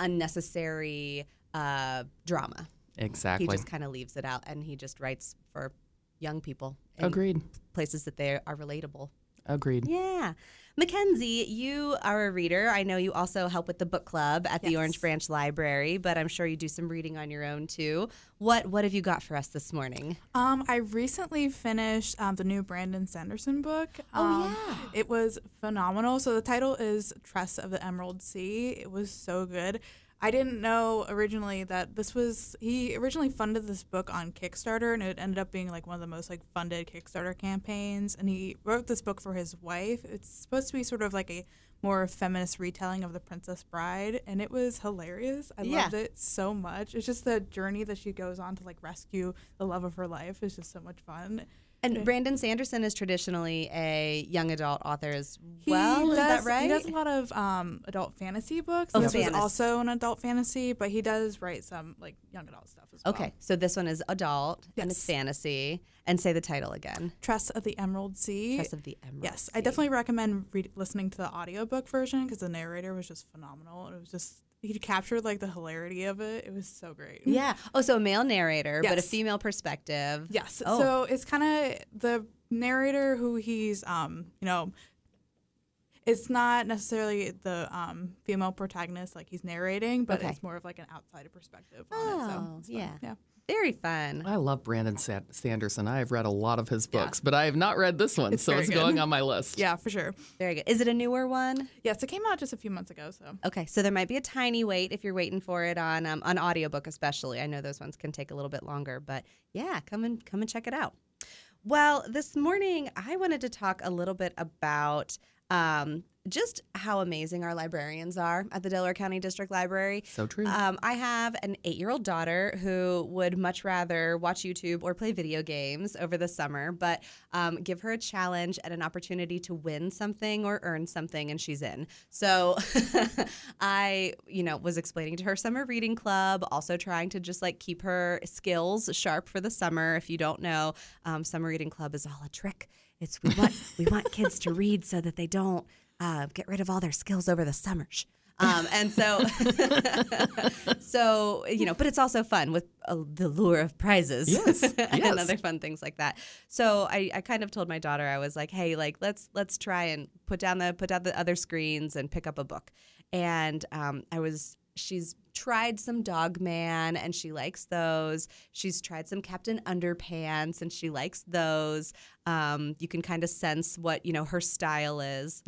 unnecessary 0.00 1.24
uh, 1.54 2.02
drama. 2.26 2.68
Exactly. 2.96 3.46
He 3.46 3.52
just 3.52 3.66
kind 3.66 3.84
of 3.84 3.92
leaves 3.92 4.16
it 4.16 4.24
out 4.24 4.42
and 4.48 4.64
he 4.64 4.74
just 4.74 4.98
writes 4.98 5.36
for 5.52 5.70
young 6.18 6.40
people 6.40 6.76
Agreed. 6.98 7.40
places 7.74 8.02
that 8.06 8.16
they 8.16 8.40
are 8.44 8.56
relatable. 8.56 9.10
Agreed. 9.48 9.88
Yeah. 9.88 10.34
Mackenzie, 10.78 11.44
you 11.48 11.96
are 12.02 12.28
a 12.28 12.30
reader. 12.30 12.68
I 12.68 12.84
know 12.84 12.98
you 12.98 13.12
also 13.12 13.48
help 13.48 13.66
with 13.66 13.80
the 13.80 13.86
book 13.86 14.04
club 14.04 14.46
at 14.48 14.62
the 14.62 14.76
Orange 14.76 15.00
Branch 15.00 15.28
Library, 15.28 15.96
but 15.96 16.16
I'm 16.16 16.28
sure 16.28 16.46
you 16.46 16.56
do 16.56 16.68
some 16.68 16.88
reading 16.88 17.16
on 17.16 17.32
your 17.32 17.42
own 17.42 17.66
too. 17.66 18.08
What 18.38 18.66
what 18.66 18.84
have 18.84 18.94
you 18.94 19.02
got 19.02 19.20
for 19.20 19.36
us 19.36 19.48
this 19.48 19.72
morning? 19.72 20.18
Um, 20.36 20.62
I 20.68 20.76
recently 20.76 21.48
finished 21.48 22.14
um, 22.20 22.36
the 22.36 22.44
new 22.44 22.62
Brandon 22.62 23.08
Sanderson 23.08 23.60
book. 23.60 23.88
Um, 24.14 24.56
yeah. 24.68 24.76
It 24.92 25.08
was 25.08 25.40
phenomenal. 25.60 26.20
So 26.20 26.32
the 26.36 26.42
title 26.42 26.76
is 26.76 27.12
Tress 27.24 27.58
of 27.58 27.72
the 27.72 27.84
Emerald 27.84 28.22
Sea. 28.22 28.68
It 28.68 28.92
was 28.92 29.10
so 29.10 29.46
good. 29.46 29.80
I 30.20 30.32
didn't 30.32 30.60
know 30.60 31.06
originally 31.08 31.62
that 31.64 31.94
this 31.94 32.12
was 32.12 32.56
he 32.60 32.96
originally 32.96 33.28
funded 33.28 33.68
this 33.68 33.84
book 33.84 34.12
on 34.12 34.32
Kickstarter 34.32 34.92
and 34.92 35.02
it 35.02 35.16
ended 35.18 35.38
up 35.38 35.52
being 35.52 35.70
like 35.70 35.86
one 35.86 35.94
of 35.94 36.00
the 36.00 36.08
most 36.08 36.28
like 36.28 36.40
funded 36.52 36.88
Kickstarter 36.88 37.38
campaigns 37.38 38.16
and 38.16 38.28
he 38.28 38.56
wrote 38.64 38.88
this 38.88 39.00
book 39.00 39.20
for 39.20 39.34
his 39.34 39.54
wife. 39.62 40.04
It's 40.04 40.28
supposed 40.28 40.66
to 40.68 40.72
be 40.74 40.82
sort 40.82 41.02
of 41.02 41.12
like 41.12 41.30
a 41.30 41.46
more 41.82 42.08
feminist 42.08 42.58
retelling 42.58 43.04
of 43.04 43.12
The 43.12 43.20
Princess 43.20 43.62
Bride 43.62 44.20
and 44.26 44.42
it 44.42 44.50
was 44.50 44.80
hilarious. 44.80 45.52
I 45.56 45.62
Yeah. 45.62 45.82
loved 45.82 45.94
it 45.94 46.18
so 46.18 46.52
much. 46.52 46.96
It's 46.96 47.06
just 47.06 47.24
the 47.24 47.38
journey 47.38 47.84
that 47.84 47.98
she 47.98 48.12
goes 48.12 48.40
on 48.40 48.56
to 48.56 48.64
like 48.64 48.82
rescue 48.82 49.34
the 49.58 49.66
love 49.66 49.84
of 49.84 49.94
her 49.94 50.08
life 50.08 50.42
is 50.42 50.56
just 50.56 50.72
so 50.72 50.80
much 50.80 50.98
fun. 51.06 51.46
And 51.82 52.04
Brandon 52.04 52.36
Sanderson 52.36 52.82
is 52.82 52.92
traditionally 52.92 53.70
a 53.72 54.26
young 54.28 54.50
adult 54.50 54.82
author 54.84 55.10
as 55.10 55.38
He 55.60 55.70
well. 55.70 56.10
Is 56.10 56.16
that 56.16 56.44
right? 56.44 56.62
He 56.62 56.68
does 56.68 56.86
a 56.86 56.90
lot 56.90 57.06
of 57.06 57.30
um, 57.32 57.82
adult 57.86 58.14
fantasy 58.18 58.60
books. 58.60 58.92
Oh, 58.94 59.00
this 59.00 59.14
was 59.14 59.22
fantasy. 59.22 59.40
also 59.40 59.78
an 59.80 59.88
adult 59.88 60.20
fantasy, 60.20 60.72
but 60.72 60.90
he 60.90 61.02
does 61.02 61.40
write 61.40 61.64
some 61.64 61.94
like 62.00 62.16
young 62.32 62.48
adult 62.48 62.68
stuff 62.68 62.86
as 62.94 63.02
well. 63.04 63.14
okay, 63.14 63.32
so 63.38 63.54
this 63.54 63.76
one 63.76 63.86
is 63.86 64.02
adult 64.08 64.66
and 64.76 64.90
it's 64.90 65.04
fantasy. 65.04 65.82
And 66.06 66.18
say 66.18 66.32
the 66.32 66.40
title 66.40 66.72
again. 66.72 67.12
Tress 67.20 67.50
of 67.50 67.64
the 67.64 67.78
Emerald 67.78 68.16
Sea. 68.16 68.56
Tress 68.56 68.72
of 68.72 68.82
the 68.84 68.96
Emerald. 69.02 69.24
yes, 69.24 69.50
I 69.54 69.60
definitely 69.60 69.90
recommend 69.90 70.46
read, 70.52 70.70
listening 70.74 71.10
to 71.10 71.18
the 71.18 71.28
audiobook 71.30 71.86
version 71.86 72.24
because 72.24 72.38
the 72.38 72.48
narrator 72.48 72.94
was 72.94 73.06
just 73.06 73.30
phenomenal. 73.30 73.88
It 73.88 74.00
was 74.00 74.10
just 74.10 74.40
he 74.60 74.78
captured 74.78 75.24
like 75.24 75.38
the 75.40 75.46
hilarity 75.48 76.04
of 76.04 76.20
it. 76.20 76.44
It 76.46 76.52
was 76.52 76.66
so 76.68 76.92
great. 76.94 77.22
Yeah. 77.24 77.54
Oh, 77.74 77.80
so 77.80 77.96
a 77.96 78.00
male 78.00 78.24
narrator, 78.24 78.80
but 78.82 78.98
a 78.98 79.02
female 79.02 79.38
perspective. 79.38 80.26
Yes. 80.30 80.62
Oh. 80.66 80.80
So 80.80 81.02
it's 81.04 81.24
kind 81.24 81.42
of 81.42 81.78
the 82.00 82.26
narrator 82.50 83.16
who 83.16 83.36
he's, 83.36 83.84
um, 83.84 84.26
you 84.40 84.46
know, 84.46 84.72
it's 86.06 86.30
not 86.30 86.66
necessarily 86.66 87.30
the 87.42 87.68
um, 87.70 88.14
female 88.24 88.50
protagonist 88.50 89.14
like 89.14 89.28
he's 89.28 89.44
narrating, 89.44 90.04
but 90.04 90.20
Okay. 90.20 90.28
it's 90.30 90.42
more 90.42 90.56
of 90.56 90.64
like 90.64 90.78
an 90.78 90.86
outsider 90.92 91.28
perspective 91.28 91.84
on 91.92 91.98
it. 91.98 92.24
So 92.24 92.30
Oh, 92.30 92.62
yeah. 92.66 92.90
yeah. 93.02 93.14
Very 93.48 93.72
fun. 93.72 94.24
I 94.26 94.36
love 94.36 94.62
Brandon 94.62 94.98
Sanderson. 94.98 95.88
I 95.88 95.98
have 96.00 96.12
read 96.12 96.26
a 96.26 96.30
lot 96.30 96.58
of 96.58 96.68
his 96.68 96.86
Yeah. 96.92 97.04
books, 97.04 97.18
but 97.18 97.32
I 97.32 97.46
have 97.46 97.56
not 97.56 97.78
read 97.78 97.96
this 97.96 98.18
one, 98.18 98.34
It's 98.34 98.42
so 98.42 98.52
it's 98.58 98.68
good. 98.68 98.74
going 98.74 98.98
on 98.98 99.08
my 99.08 99.22
list. 99.22 99.58
Yeah, 99.58 99.76
for 99.76 99.88
sure. 99.88 100.14
Very 100.38 100.56
good. 100.56 100.64
Is 100.66 100.82
it 100.82 100.88
a 100.88 100.92
newer 100.92 101.26
one? 101.26 101.66
Yes, 101.82 102.02
it 102.02 102.08
came 102.08 102.22
out 102.26 102.38
just 102.38 102.52
a 102.52 102.58
few 102.58 102.70
months 102.70 102.90
ago. 102.90 103.10
So 103.10 103.24
Okay, 103.46 103.64
so 103.64 103.80
there 103.80 103.90
might 103.90 104.06
be 104.08 104.18
a 104.18 104.20
tiny 104.20 104.64
wait 104.64 104.92
if 104.92 105.02
you're 105.02 105.14
waiting 105.14 105.40
for 105.40 105.64
it 105.64 105.78
on 105.78 106.04
um, 106.04 106.22
on 106.26 106.38
audiobook, 106.38 106.86
especially. 106.86 107.40
I 107.40 107.46
know 107.46 107.62
those 107.62 107.80
ones 107.80 107.96
can 107.96 108.12
take 108.12 108.30
a 108.30 108.34
little 108.34 108.50
bit 108.50 108.64
longer, 108.64 109.00
but 109.00 109.24
yeah, 109.54 109.80
come 109.80 110.04
and 110.04 110.22
come 110.26 110.42
and 110.42 110.48
check 110.50 110.66
it 110.66 110.74
out. 110.74 110.94
Well, 111.64 112.04
this 112.08 112.36
morning 112.36 112.90
I 112.96 113.16
wanted 113.16 113.40
to 113.40 113.48
talk 113.48 113.80
a 113.82 113.90
little 113.90 114.14
bit 114.14 114.34
about 114.36 115.16
um, 115.50 116.04
just 116.28 116.62
how 116.74 117.00
amazing 117.00 117.44
our 117.44 117.54
librarians 117.54 118.16
are 118.16 118.46
at 118.52 118.62
the 118.62 118.70
Delaware 118.70 118.94
County 118.94 119.20
District 119.20 119.50
Library. 119.50 120.04
So 120.06 120.26
true. 120.26 120.46
Um, 120.46 120.78
I 120.82 120.94
have 120.94 121.36
an 121.42 121.56
eight 121.64 121.76
year 121.76 121.90
old 121.90 122.04
daughter 122.04 122.58
who 122.62 123.06
would 123.10 123.38
much 123.38 123.64
rather 123.64 124.16
watch 124.18 124.42
YouTube 124.42 124.82
or 124.82 124.94
play 124.94 125.12
video 125.12 125.42
games 125.42 125.96
over 125.96 126.16
the 126.16 126.28
summer, 126.28 126.72
but 126.72 127.02
um, 127.32 127.56
give 127.56 127.80
her 127.80 127.92
a 127.92 127.98
challenge 127.98 128.58
and 128.64 128.72
an 128.72 128.82
opportunity 128.82 129.38
to 129.40 129.54
win 129.54 129.90
something 129.90 130.44
or 130.44 130.60
earn 130.62 130.86
something, 130.86 131.30
and 131.30 131.40
she's 131.40 131.62
in. 131.62 131.86
So 132.10 132.56
I, 133.60 134.14
you 134.26 134.42
know, 134.42 134.56
was 134.56 134.76
explaining 134.78 135.16
to 135.16 135.24
her 135.24 135.36
summer 135.36 135.64
reading 135.64 135.94
club, 135.94 136.44
also 136.50 136.76
trying 136.76 137.08
to 137.10 137.20
just 137.20 137.42
like 137.42 137.58
keep 137.58 137.82
her 137.82 138.20
skills 138.24 138.88
sharp 138.92 139.28
for 139.28 139.40
the 139.40 139.50
summer. 139.50 139.96
If 139.96 140.10
you 140.10 140.18
don't 140.18 140.40
know, 140.40 140.74
um, 141.04 141.24
summer 141.24 141.48
reading 141.48 141.70
club 141.70 141.94
is 141.94 142.06
all 142.06 142.20
a 142.24 142.28
trick. 142.28 142.68
It's 143.00 143.22
we 143.22 143.32
want 143.34 143.54
we 143.78 143.84
want 143.86 144.10
kids 144.10 144.38
to 144.40 144.52
read 144.52 144.84
so 144.84 145.00
that 145.00 145.16
they 145.16 145.28
don't 145.28 145.64
uh, 146.00 146.26
get 146.34 146.46
rid 146.48 146.60
of 146.60 146.68
all 146.70 146.80
their 146.80 146.92
skills 146.92 147.28
over 147.28 147.44
the 147.44 147.52
summers. 147.52 148.06
Um, 148.40 148.68
and 148.72 148.92
so, 148.92 149.18
so 150.80 151.44
you 151.46 151.66
know, 151.66 151.74
but 151.74 151.88
it's 151.88 151.98
also 151.98 152.22
fun 152.22 152.52
with 152.52 152.66
uh, 152.86 152.96
the 153.14 153.28
lure 153.28 153.58
of 153.60 153.76
prizes, 153.78 154.28
Yes, 154.30 154.62
and 154.78 154.98
yes. 155.02 155.18
other 155.18 155.36
fun 155.36 155.58
things 155.58 155.82
like 155.82 155.96
that. 155.96 156.18
So 156.46 156.86
I, 156.88 157.10
I 157.14 157.20
kind 157.20 157.42
of 157.42 157.50
told 157.50 157.68
my 157.68 157.80
daughter, 157.80 158.06
I 158.06 158.18
was 158.18 158.36
like, 158.36 158.52
hey, 158.52 158.76
like 158.76 158.98
let's 159.00 159.28
let's 159.34 159.58
try 159.58 159.84
and 159.86 160.06
put 160.26 160.38
down 160.38 160.58
the 160.58 160.72
put 160.72 160.88
down 160.90 161.02
the 161.02 161.18
other 161.18 161.34
screens 161.34 161.96
and 161.96 162.08
pick 162.08 162.28
up 162.28 162.38
a 162.38 162.44
book. 162.44 162.70
And 163.12 163.64
um, 163.72 164.04
I 164.12 164.20
was 164.20 164.56
she's 164.76 165.16
tried 165.34 165.80
some 165.80 166.02
Dog 166.02 166.40
Man 166.40 166.96
and 166.96 167.14
she 167.14 167.32
likes 167.32 167.64
those. 167.66 168.28
She's 168.52 168.80
tried 168.80 169.08
some 169.08 169.20
Captain 169.20 169.60
Underpants 169.66 170.62
and 170.62 170.72
she 170.72 170.90
likes 170.90 171.24
those. 171.26 171.92
Um, 172.26 172.76
you 172.78 172.86
can 172.86 173.02
kind 173.02 173.24
of 173.24 173.30
sense 173.30 173.76
what 173.76 174.06
you 174.06 174.12
know 174.12 174.24
her 174.26 174.40
style 174.40 175.00
is. 175.00 175.42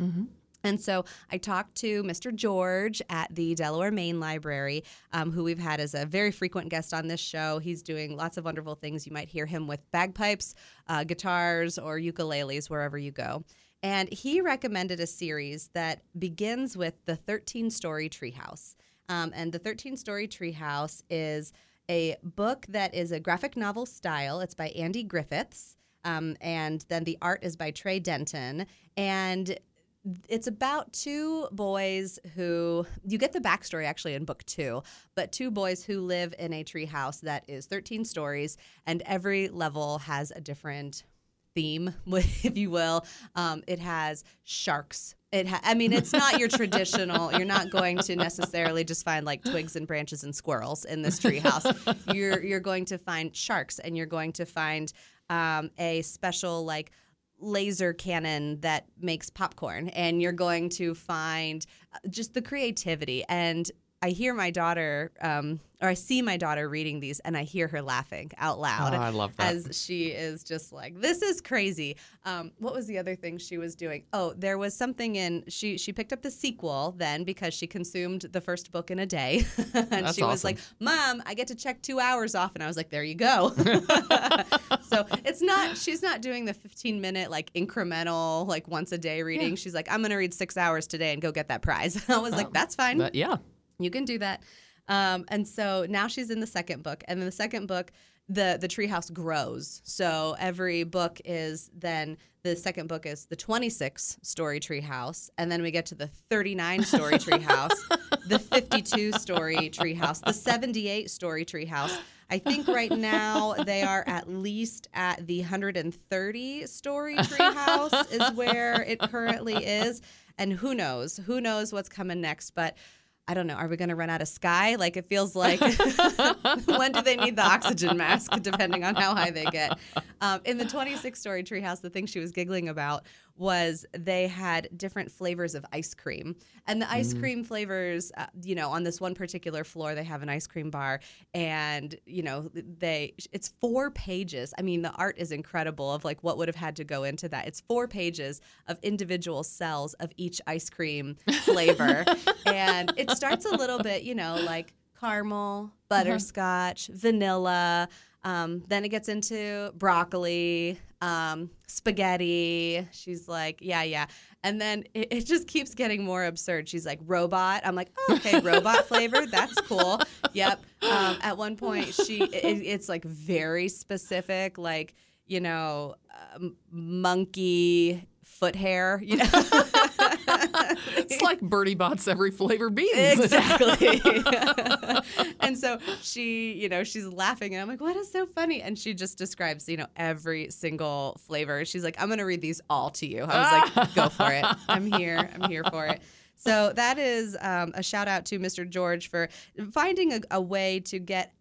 And 0.63 0.79
so 0.79 1.05
I 1.31 1.37
talked 1.37 1.75
to 1.75 2.03
Mr. 2.03 2.33
George 2.33 3.01
at 3.09 3.33
the 3.33 3.55
Delaware 3.55 3.91
Main 3.91 4.19
Library, 4.19 4.83
um, 5.11 5.31
who 5.31 5.43
we've 5.43 5.59
had 5.59 5.79
as 5.79 5.93
a 5.93 6.05
very 6.05 6.31
frequent 6.31 6.69
guest 6.69 6.93
on 6.93 7.07
this 7.07 7.19
show. 7.19 7.59
He's 7.59 7.81
doing 7.81 8.15
lots 8.15 8.37
of 8.37 8.45
wonderful 8.45 8.75
things. 8.75 9.05
You 9.05 9.13
might 9.13 9.29
hear 9.29 9.45
him 9.45 9.67
with 9.67 9.79
bagpipes, 9.91 10.55
uh, 10.87 11.03
guitars, 11.03 11.77
or 11.77 11.99
ukuleles 11.99 12.69
wherever 12.69 12.97
you 12.97 13.11
go. 13.11 13.43
And 13.83 14.11
he 14.13 14.41
recommended 14.41 14.99
a 14.99 15.07
series 15.07 15.69
that 15.73 16.01
begins 16.17 16.77
with 16.77 16.93
the 17.05 17.15
13 17.15 17.71
Story 17.71 18.09
Treehouse. 18.09 18.75
Um, 19.09 19.31
and 19.35 19.51
the 19.51 19.59
13 19.59 19.97
Story 19.97 20.27
Treehouse 20.27 21.01
is 21.09 21.51
a 21.89 22.15
book 22.23 22.65
that 22.69 22.93
is 22.93 23.11
a 23.11 23.19
graphic 23.19 23.57
novel 23.57 23.85
style. 23.85 24.39
It's 24.39 24.53
by 24.53 24.69
Andy 24.69 25.03
Griffiths. 25.03 25.75
Um, 26.03 26.35
and 26.41 26.85
then 26.87 27.03
the 27.03 27.17
art 27.21 27.43
is 27.43 27.55
by 27.55 27.71
Terry 27.71 27.99
Denton. 27.99 28.67
And 28.95 29.57
it's 30.27 30.47
about 30.47 30.93
two 30.93 31.47
boys 31.51 32.19
who 32.35 32.85
you 33.05 33.17
get 33.17 33.33
the 33.33 33.39
backstory 33.39 33.85
actually 33.85 34.15
in 34.15 34.25
book 34.25 34.43
two, 34.45 34.81
but 35.15 35.31
two 35.31 35.51
boys 35.51 35.83
who 35.83 36.01
live 36.01 36.33
in 36.39 36.53
a 36.53 36.63
treehouse 36.63 37.21
that 37.21 37.43
is 37.47 37.65
13 37.67 38.05
stories, 38.05 38.57
and 38.85 39.03
every 39.05 39.49
level 39.49 39.99
has 39.99 40.31
a 40.31 40.41
different 40.41 41.03
theme, 41.53 41.93
if 42.07 42.57
you 42.57 42.69
will. 42.71 43.05
Um, 43.35 43.63
it 43.67 43.79
has 43.79 44.23
sharks 44.43 45.15
It 45.31 45.47
ha- 45.47 45.61
I 45.63 45.75
mean, 45.75 45.93
it's 45.93 46.13
not 46.13 46.39
your 46.39 46.47
traditional. 46.59 47.31
You're 47.33 47.45
not 47.45 47.69
going 47.69 47.99
to 47.99 48.15
necessarily 48.15 48.83
just 48.83 49.05
find 49.05 49.25
like 49.25 49.43
twigs 49.43 49.75
and 49.75 49.85
branches 49.85 50.23
and 50.23 50.35
squirrels 50.35 50.85
in 50.85 51.01
this 51.03 51.19
treehouse. 51.19 51.65
you're 52.15 52.43
you're 52.43 52.59
going 52.59 52.85
to 52.85 52.97
find 52.97 53.35
sharks, 53.35 53.77
and 53.79 53.95
you're 53.95 54.07
going 54.07 54.33
to 54.33 54.45
find 54.45 54.91
um, 55.29 55.69
a 55.77 56.01
special 56.01 56.65
like 56.65 56.91
laser 57.41 57.93
cannon 57.93 58.61
that 58.61 58.85
makes 58.99 59.29
popcorn, 59.29 59.89
and 59.89 60.21
you're 60.21 60.31
going 60.31 60.69
to 60.69 60.95
find 60.95 61.65
uh, 61.93 61.97
just 62.09 62.33
the 62.33 62.41
creativity 62.41 63.23
and. 63.27 63.69
I 64.03 64.09
hear 64.09 64.33
my 64.33 64.49
daughter, 64.49 65.11
um, 65.21 65.59
or 65.79 65.87
I 65.87 65.93
see 65.93 66.23
my 66.23 66.35
daughter 66.37 66.67
reading 66.67 66.99
these, 66.99 67.19
and 67.19 67.37
I 67.37 67.43
hear 67.43 67.67
her 67.67 67.81
laughing 67.83 68.31
out 68.37 68.59
loud 68.59 68.93
Oh, 68.93 68.97
I 68.97 69.09
love 69.09 69.35
that. 69.37 69.53
as 69.53 69.79
she 69.79 70.07
is 70.07 70.43
just 70.43 70.71
like, 70.73 70.99
"This 70.99 71.21
is 71.21 71.39
crazy." 71.39 71.97
Um, 72.25 72.51
what 72.57 72.73
was 72.73 72.87
the 72.87 72.97
other 72.97 73.15
thing 73.15 73.37
she 73.37 73.59
was 73.59 73.75
doing? 73.75 74.03
Oh, 74.11 74.33
there 74.35 74.57
was 74.57 74.75
something 74.75 75.15
in 75.17 75.43
she 75.47 75.77
she 75.77 75.93
picked 75.93 76.13
up 76.13 76.23
the 76.23 76.31
sequel 76.31 76.95
then 76.97 77.23
because 77.23 77.53
she 77.53 77.67
consumed 77.67 78.21
the 78.31 78.41
first 78.41 78.71
book 78.71 78.89
in 78.89 78.97
a 78.97 79.05
day, 79.05 79.45
and 79.73 79.89
That's 79.89 80.15
she 80.15 80.23
was 80.23 80.43
like, 80.43 80.57
"Mom, 80.79 81.21
I 81.27 81.35
get 81.35 81.47
to 81.47 81.55
check 81.55 81.81
two 81.83 81.99
hours 81.99 82.33
off," 82.33 82.51
and 82.55 82.63
I 82.63 82.67
was 82.67 82.77
like, 82.77 82.89
"There 82.89 83.03
you 83.03 83.15
go." 83.15 83.51
so 84.81 85.05
it's 85.25 85.41
not 85.43 85.77
she's 85.77 86.01
not 86.01 86.21
doing 86.21 86.45
the 86.45 86.53
15 86.53 87.01
minute 87.01 87.29
like 87.29 87.53
incremental 87.53 88.47
like 88.47 88.67
once 88.67 88.91
a 88.91 88.97
day 88.97 89.21
reading. 89.23 89.55
She's 89.55 89.73
like, 89.75 89.91
"I'm 89.91 90.01
gonna 90.01 90.17
read 90.17 90.33
six 90.33 90.57
hours 90.57 90.87
today 90.87 91.13
and 91.13 91.21
go 91.21 91.31
get 91.31 91.49
that 91.49 91.61
prize." 91.61 92.03
I 92.09 92.17
was 92.17 92.33
like, 92.33 92.51
"That's 92.51 92.75
fine." 92.75 92.97
But 92.97 93.15
yeah. 93.15 93.37
You 93.83 93.89
can 93.89 94.05
do 94.05 94.17
that. 94.19 94.43
Um, 94.87 95.25
and 95.29 95.47
so 95.47 95.85
now 95.89 96.07
she's 96.07 96.29
in 96.29 96.39
the 96.39 96.47
second 96.47 96.83
book, 96.83 97.03
and 97.07 97.19
in 97.19 97.25
the 97.25 97.31
second 97.31 97.67
book, 97.67 97.91
the 98.27 98.57
the 98.59 98.67
treehouse 98.67 99.11
grows. 99.11 99.81
So 99.83 100.35
every 100.39 100.83
book 100.83 101.19
is 101.25 101.69
then 101.73 102.17
the 102.43 102.55
second 102.55 102.87
book 102.87 103.05
is 103.05 103.25
the 103.25 103.35
26 103.35 104.17
story 104.23 104.59
treehouse, 104.59 105.29
and 105.37 105.51
then 105.51 105.61
we 105.61 105.71
get 105.71 105.85
to 105.87 105.95
the 105.95 106.07
39 106.07 106.83
story 106.83 107.13
treehouse, 107.19 107.77
the 108.27 108.39
52 108.39 109.11
story 109.13 109.69
treehouse, 109.69 110.23
the 110.23 110.33
78 110.33 111.09
story 111.11 111.45
treehouse. 111.45 111.97
I 112.29 112.39
think 112.39 112.67
right 112.67 112.91
now 112.91 113.53
they 113.65 113.83
are 113.83 114.05
at 114.07 114.29
least 114.29 114.87
at 114.93 115.27
the 115.27 115.41
130 115.41 116.65
story 116.65 117.17
treehouse 117.17 118.11
is 118.11 118.31
where 118.35 118.81
it 118.83 118.99
currently 118.99 119.65
is, 119.65 120.01
and 120.37 120.53
who 120.53 120.73
knows? 120.73 121.17
Who 121.25 121.41
knows 121.41 121.73
what's 121.73 121.89
coming 121.89 122.21
next? 122.21 122.51
But 122.51 122.75
I 123.31 123.33
don't 123.33 123.47
know. 123.47 123.53
Are 123.53 123.69
we 123.69 123.77
going 123.77 123.87
to 123.87 123.95
run 123.95 124.09
out 124.09 124.21
of 124.21 124.27
sky? 124.27 124.75
Like 124.75 124.97
it 124.97 125.05
feels 125.07 125.37
like 125.37 125.61
when 126.65 126.91
do 126.91 127.01
they 127.01 127.15
need 127.15 127.37
the 127.37 127.45
oxygen 127.45 127.95
mask, 127.95 128.29
depending 128.41 128.83
on 128.83 128.93
how 128.93 129.15
high 129.15 129.31
they 129.31 129.45
get? 129.45 129.79
Um, 130.19 130.41
in 130.43 130.57
the 130.57 130.65
26 130.65 131.17
story 131.17 131.41
treehouse, 131.41 131.79
the 131.79 131.89
thing 131.89 132.07
she 132.07 132.19
was 132.19 132.33
giggling 132.33 132.67
about 132.67 133.05
was 133.41 133.87
they 133.97 134.27
had 134.27 134.69
different 134.77 135.11
flavors 135.11 135.55
of 135.55 135.65
ice 135.73 135.95
cream. 135.95 136.35
And 136.67 136.79
the 136.79 136.89
ice 136.91 137.11
cream 137.15 137.43
flavors, 137.43 138.11
uh, 138.15 138.27
you 138.43 138.53
know, 138.53 138.69
on 138.69 138.83
this 138.83 139.01
one 139.01 139.15
particular 139.15 139.63
floor, 139.63 139.95
they 139.95 140.03
have 140.03 140.21
an 140.21 140.29
ice 140.29 140.45
cream 140.45 140.69
bar. 140.69 140.99
And, 141.33 141.95
you 142.05 142.21
know, 142.21 142.51
they, 142.53 143.15
it's 143.31 143.51
four 143.59 143.89
pages. 143.89 144.53
I 144.59 144.61
mean, 144.61 144.83
the 144.83 144.91
art 144.91 145.17
is 145.17 145.31
incredible 145.31 145.91
of 145.91 146.05
like 146.05 146.23
what 146.23 146.37
would 146.37 146.49
have 146.49 146.55
had 146.55 146.75
to 146.75 146.83
go 146.83 147.03
into 147.03 147.27
that. 147.29 147.47
It's 147.47 147.61
four 147.61 147.87
pages 147.87 148.41
of 148.67 148.77
individual 148.83 149.41
cells 149.41 149.95
of 149.95 150.11
each 150.17 150.39
ice 150.45 150.69
cream 150.69 151.17
flavor. 151.43 152.05
and 152.45 152.93
it 152.95 153.09
starts 153.09 153.45
a 153.45 153.55
little 153.55 153.79
bit, 153.79 154.03
you 154.03 154.13
know, 154.13 154.39
like 154.45 154.75
caramel, 155.01 155.71
butterscotch, 155.89 156.87
vanilla. 156.87 157.89
Um, 158.23 158.63
then 158.67 158.85
it 158.85 158.89
gets 158.89 159.09
into 159.09 159.71
broccoli, 159.75 160.79
um, 161.01 161.49
spaghetti. 161.67 162.87
She's 162.91 163.27
like, 163.27 163.57
yeah, 163.61 163.81
yeah. 163.81 164.05
And 164.43 164.61
then 164.61 164.83
it, 164.93 165.07
it 165.11 165.25
just 165.25 165.47
keeps 165.47 165.73
getting 165.73 166.03
more 166.03 166.23
absurd. 166.25 166.69
She's 166.69 166.85
like, 166.85 166.99
robot. 167.05 167.61
I'm 167.65 167.75
like, 167.75 167.89
oh, 167.97 168.15
okay, 168.15 168.39
robot 168.43 168.87
flavor. 168.87 169.25
That's 169.25 169.59
cool. 169.61 169.99
Yep. 170.33 170.61
Um, 170.83 171.17
at 171.21 171.35
one 171.37 171.55
point, 171.55 171.93
she 171.93 172.23
it, 172.23 172.61
it's 172.63 172.87
like 172.87 173.03
very 173.03 173.67
specific, 173.67 174.57
like 174.57 174.93
you 175.25 175.39
know, 175.39 175.95
um, 176.35 176.57
monkey 176.71 178.07
foot 178.41 178.55
hair. 178.55 178.99
You 179.03 179.17
know. 179.17 179.25
It's 180.95 181.21
like 181.21 181.41
Bertie 181.41 181.75
Bott's 181.75 182.07
every 182.07 182.31
flavor 182.31 182.69
beans. 182.69 183.19
Exactly. 183.19 184.01
and 185.39 185.57
so 185.57 185.77
she, 186.01 186.53
you 186.53 186.69
know, 186.69 186.83
she's 186.83 187.05
laughing, 187.05 187.53
and 187.53 187.61
I'm 187.61 187.67
like, 187.67 187.81
what 187.81 187.95
is 187.95 188.11
so 188.11 188.25
funny? 188.25 188.61
And 188.61 188.77
she 188.79 188.93
just 188.93 189.17
describes, 189.17 189.67
you 189.67 189.77
know, 189.77 189.87
every 189.95 190.49
single 190.49 191.19
flavor. 191.25 191.65
She's 191.65 191.83
like, 191.83 192.01
I'm 192.01 192.07
going 192.07 192.19
to 192.19 192.25
read 192.25 192.41
these 192.41 192.61
all 192.69 192.89
to 192.91 193.05
you. 193.05 193.23
I 193.23 193.61
was 193.63 193.75
like, 193.75 193.95
go 193.95 194.09
for 194.09 194.31
it. 194.31 194.45
I'm 194.69 194.91
here. 194.91 195.29
I'm 195.33 195.49
here 195.49 195.63
for 195.69 195.85
it. 195.87 196.01
So 196.35 196.73
that 196.75 196.97
is 196.97 197.37
um, 197.39 197.71
a 197.75 197.83
shout 197.83 198.07
out 198.07 198.25
to 198.27 198.39
Mr. 198.39 198.67
George 198.67 199.09
for 199.09 199.29
finding 199.71 200.13
a, 200.13 200.21
a 200.31 200.41
way 200.41 200.79
to 200.81 200.99
get 200.99 201.33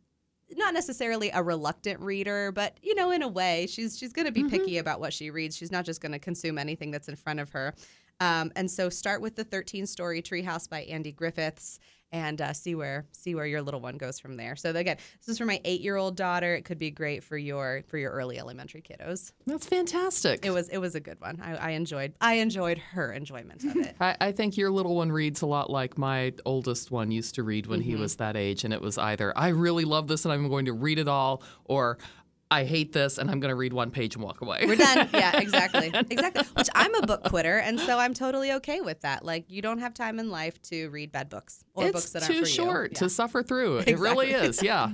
not 0.56 0.74
necessarily 0.74 1.30
a 1.30 1.42
reluctant 1.42 2.00
reader, 2.00 2.52
but 2.52 2.76
you 2.82 2.94
know, 2.94 3.10
in 3.10 3.22
a 3.22 3.28
way, 3.28 3.66
she's 3.68 3.98
she's 3.98 4.12
going 4.12 4.26
to 4.26 4.32
be 4.32 4.42
mm-hmm. 4.42 4.50
picky 4.50 4.78
about 4.78 5.00
what 5.00 5.12
she 5.12 5.30
reads. 5.30 5.56
She's 5.56 5.72
not 5.72 5.84
just 5.84 6.00
going 6.00 6.12
to 6.12 6.18
consume 6.18 6.58
anything 6.58 6.90
that's 6.90 7.08
in 7.08 7.16
front 7.16 7.40
of 7.40 7.50
her. 7.50 7.74
Um, 8.20 8.52
and 8.56 8.70
so, 8.70 8.88
start 8.88 9.20
with 9.22 9.36
the 9.36 9.44
13 9.44 9.86
story 9.86 10.22
Treehouse 10.22 10.68
by 10.68 10.82
Andy 10.82 11.12
Griffiths, 11.12 11.78
and 12.12 12.40
uh, 12.42 12.52
see 12.52 12.74
where 12.74 13.06
see 13.12 13.36
where 13.36 13.46
your 13.46 13.62
little 13.62 13.80
one 13.80 13.96
goes 13.96 14.18
from 14.18 14.36
there. 14.36 14.56
So 14.56 14.70
again, 14.70 14.96
this 15.20 15.28
is 15.28 15.38
for 15.38 15.44
my 15.44 15.60
eight 15.64 15.80
year 15.80 15.94
old 15.96 16.16
daughter. 16.16 16.56
It 16.56 16.64
could 16.64 16.78
be 16.78 16.90
great 16.90 17.22
for 17.22 17.38
your 17.38 17.82
for 17.86 17.98
your 17.98 18.10
early 18.10 18.36
elementary 18.36 18.82
kiddos. 18.82 19.30
That's 19.46 19.64
fantastic. 19.64 20.44
It 20.44 20.50
was 20.50 20.68
it 20.70 20.78
was 20.78 20.96
a 20.96 21.00
good 21.00 21.20
one. 21.20 21.40
I, 21.40 21.54
I 21.54 21.70
enjoyed 21.70 22.14
I 22.20 22.34
enjoyed 22.34 22.78
her 22.78 23.12
enjoyment 23.12 23.62
of 23.62 23.76
it. 23.76 23.94
I, 24.00 24.16
I 24.20 24.32
think 24.32 24.56
your 24.56 24.72
little 24.72 24.96
one 24.96 25.12
reads 25.12 25.40
a 25.42 25.46
lot 25.46 25.70
like 25.70 25.98
my 25.98 26.32
oldest 26.44 26.90
one 26.90 27.12
used 27.12 27.36
to 27.36 27.44
read 27.44 27.68
when 27.68 27.78
Mm-hmm. 27.80 27.90
he 27.90 27.94
was 27.94 28.16
that 28.16 28.36
age. 28.36 28.64
And 28.64 28.74
it 28.74 28.80
was 28.82 28.98
either, 28.98 29.32
I 29.38 29.48
really 29.50 29.84
love 29.84 30.08
this 30.08 30.24
and 30.24 30.32
I'm 30.34 30.48
going 30.48 30.64
to 30.64 30.72
read 30.72 30.98
it 30.98 31.06
all, 31.06 31.44
or 31.64 31.96
I 32.50 32.64
hate 32.64 32.92
this 32.92 33.18
and 33.18 33.30
I'm 33.30 33.38
going 33.38 33.50
to 33.50 33.54
read 33.54 33.72
one 33.72 33.90
page 33.90 34.16
and 34.16 34.24
walk 34.24 34.40
away. 34.40 34.64
We're 34.66 34.76
done. 34.76 35.08
Yeah, 35.14 35.36
exactly. 35.40 35.92
Exactly. 36.10 36.44
Which 36.56 36.68
I'm 36.74 36.94
a 36.96 37.06
book 37.06 37.24
quitter, 37.24 37.58
and 37.58 37.78
so 37.78 37.98
I'm 37.98 38.12
totally 38.12 38.52
okay 38.54 38.80
with 38.80 39.00
that. 39.02 39.24
Like, 39.24 39.44
you 39.48 39.62
don't 39.62 39.78
have 39.78 39.94
time 39.94 40.18
in 40.18 40.30
life 40.30 40.60
to 40.62 40.88
read 40.88 41.12
bad 41.12 41.28
books 41.28 41.64
or 41.74 41.84
it's 41.84 41.92
books 41.92 42.10
that 42.10 42.22
too 42.24 42.34
aren't 42.34 42.46
for 42.46 42.52
short 42.52 42.90
you. 42.90 42.96
to 42.96 43.08
suffer 43.10 43.42
through. 43.42 43.78
It 43.78 43.98
really 43.98 44.30
is. 44.32 44.62
Yeah. 44.70 44.92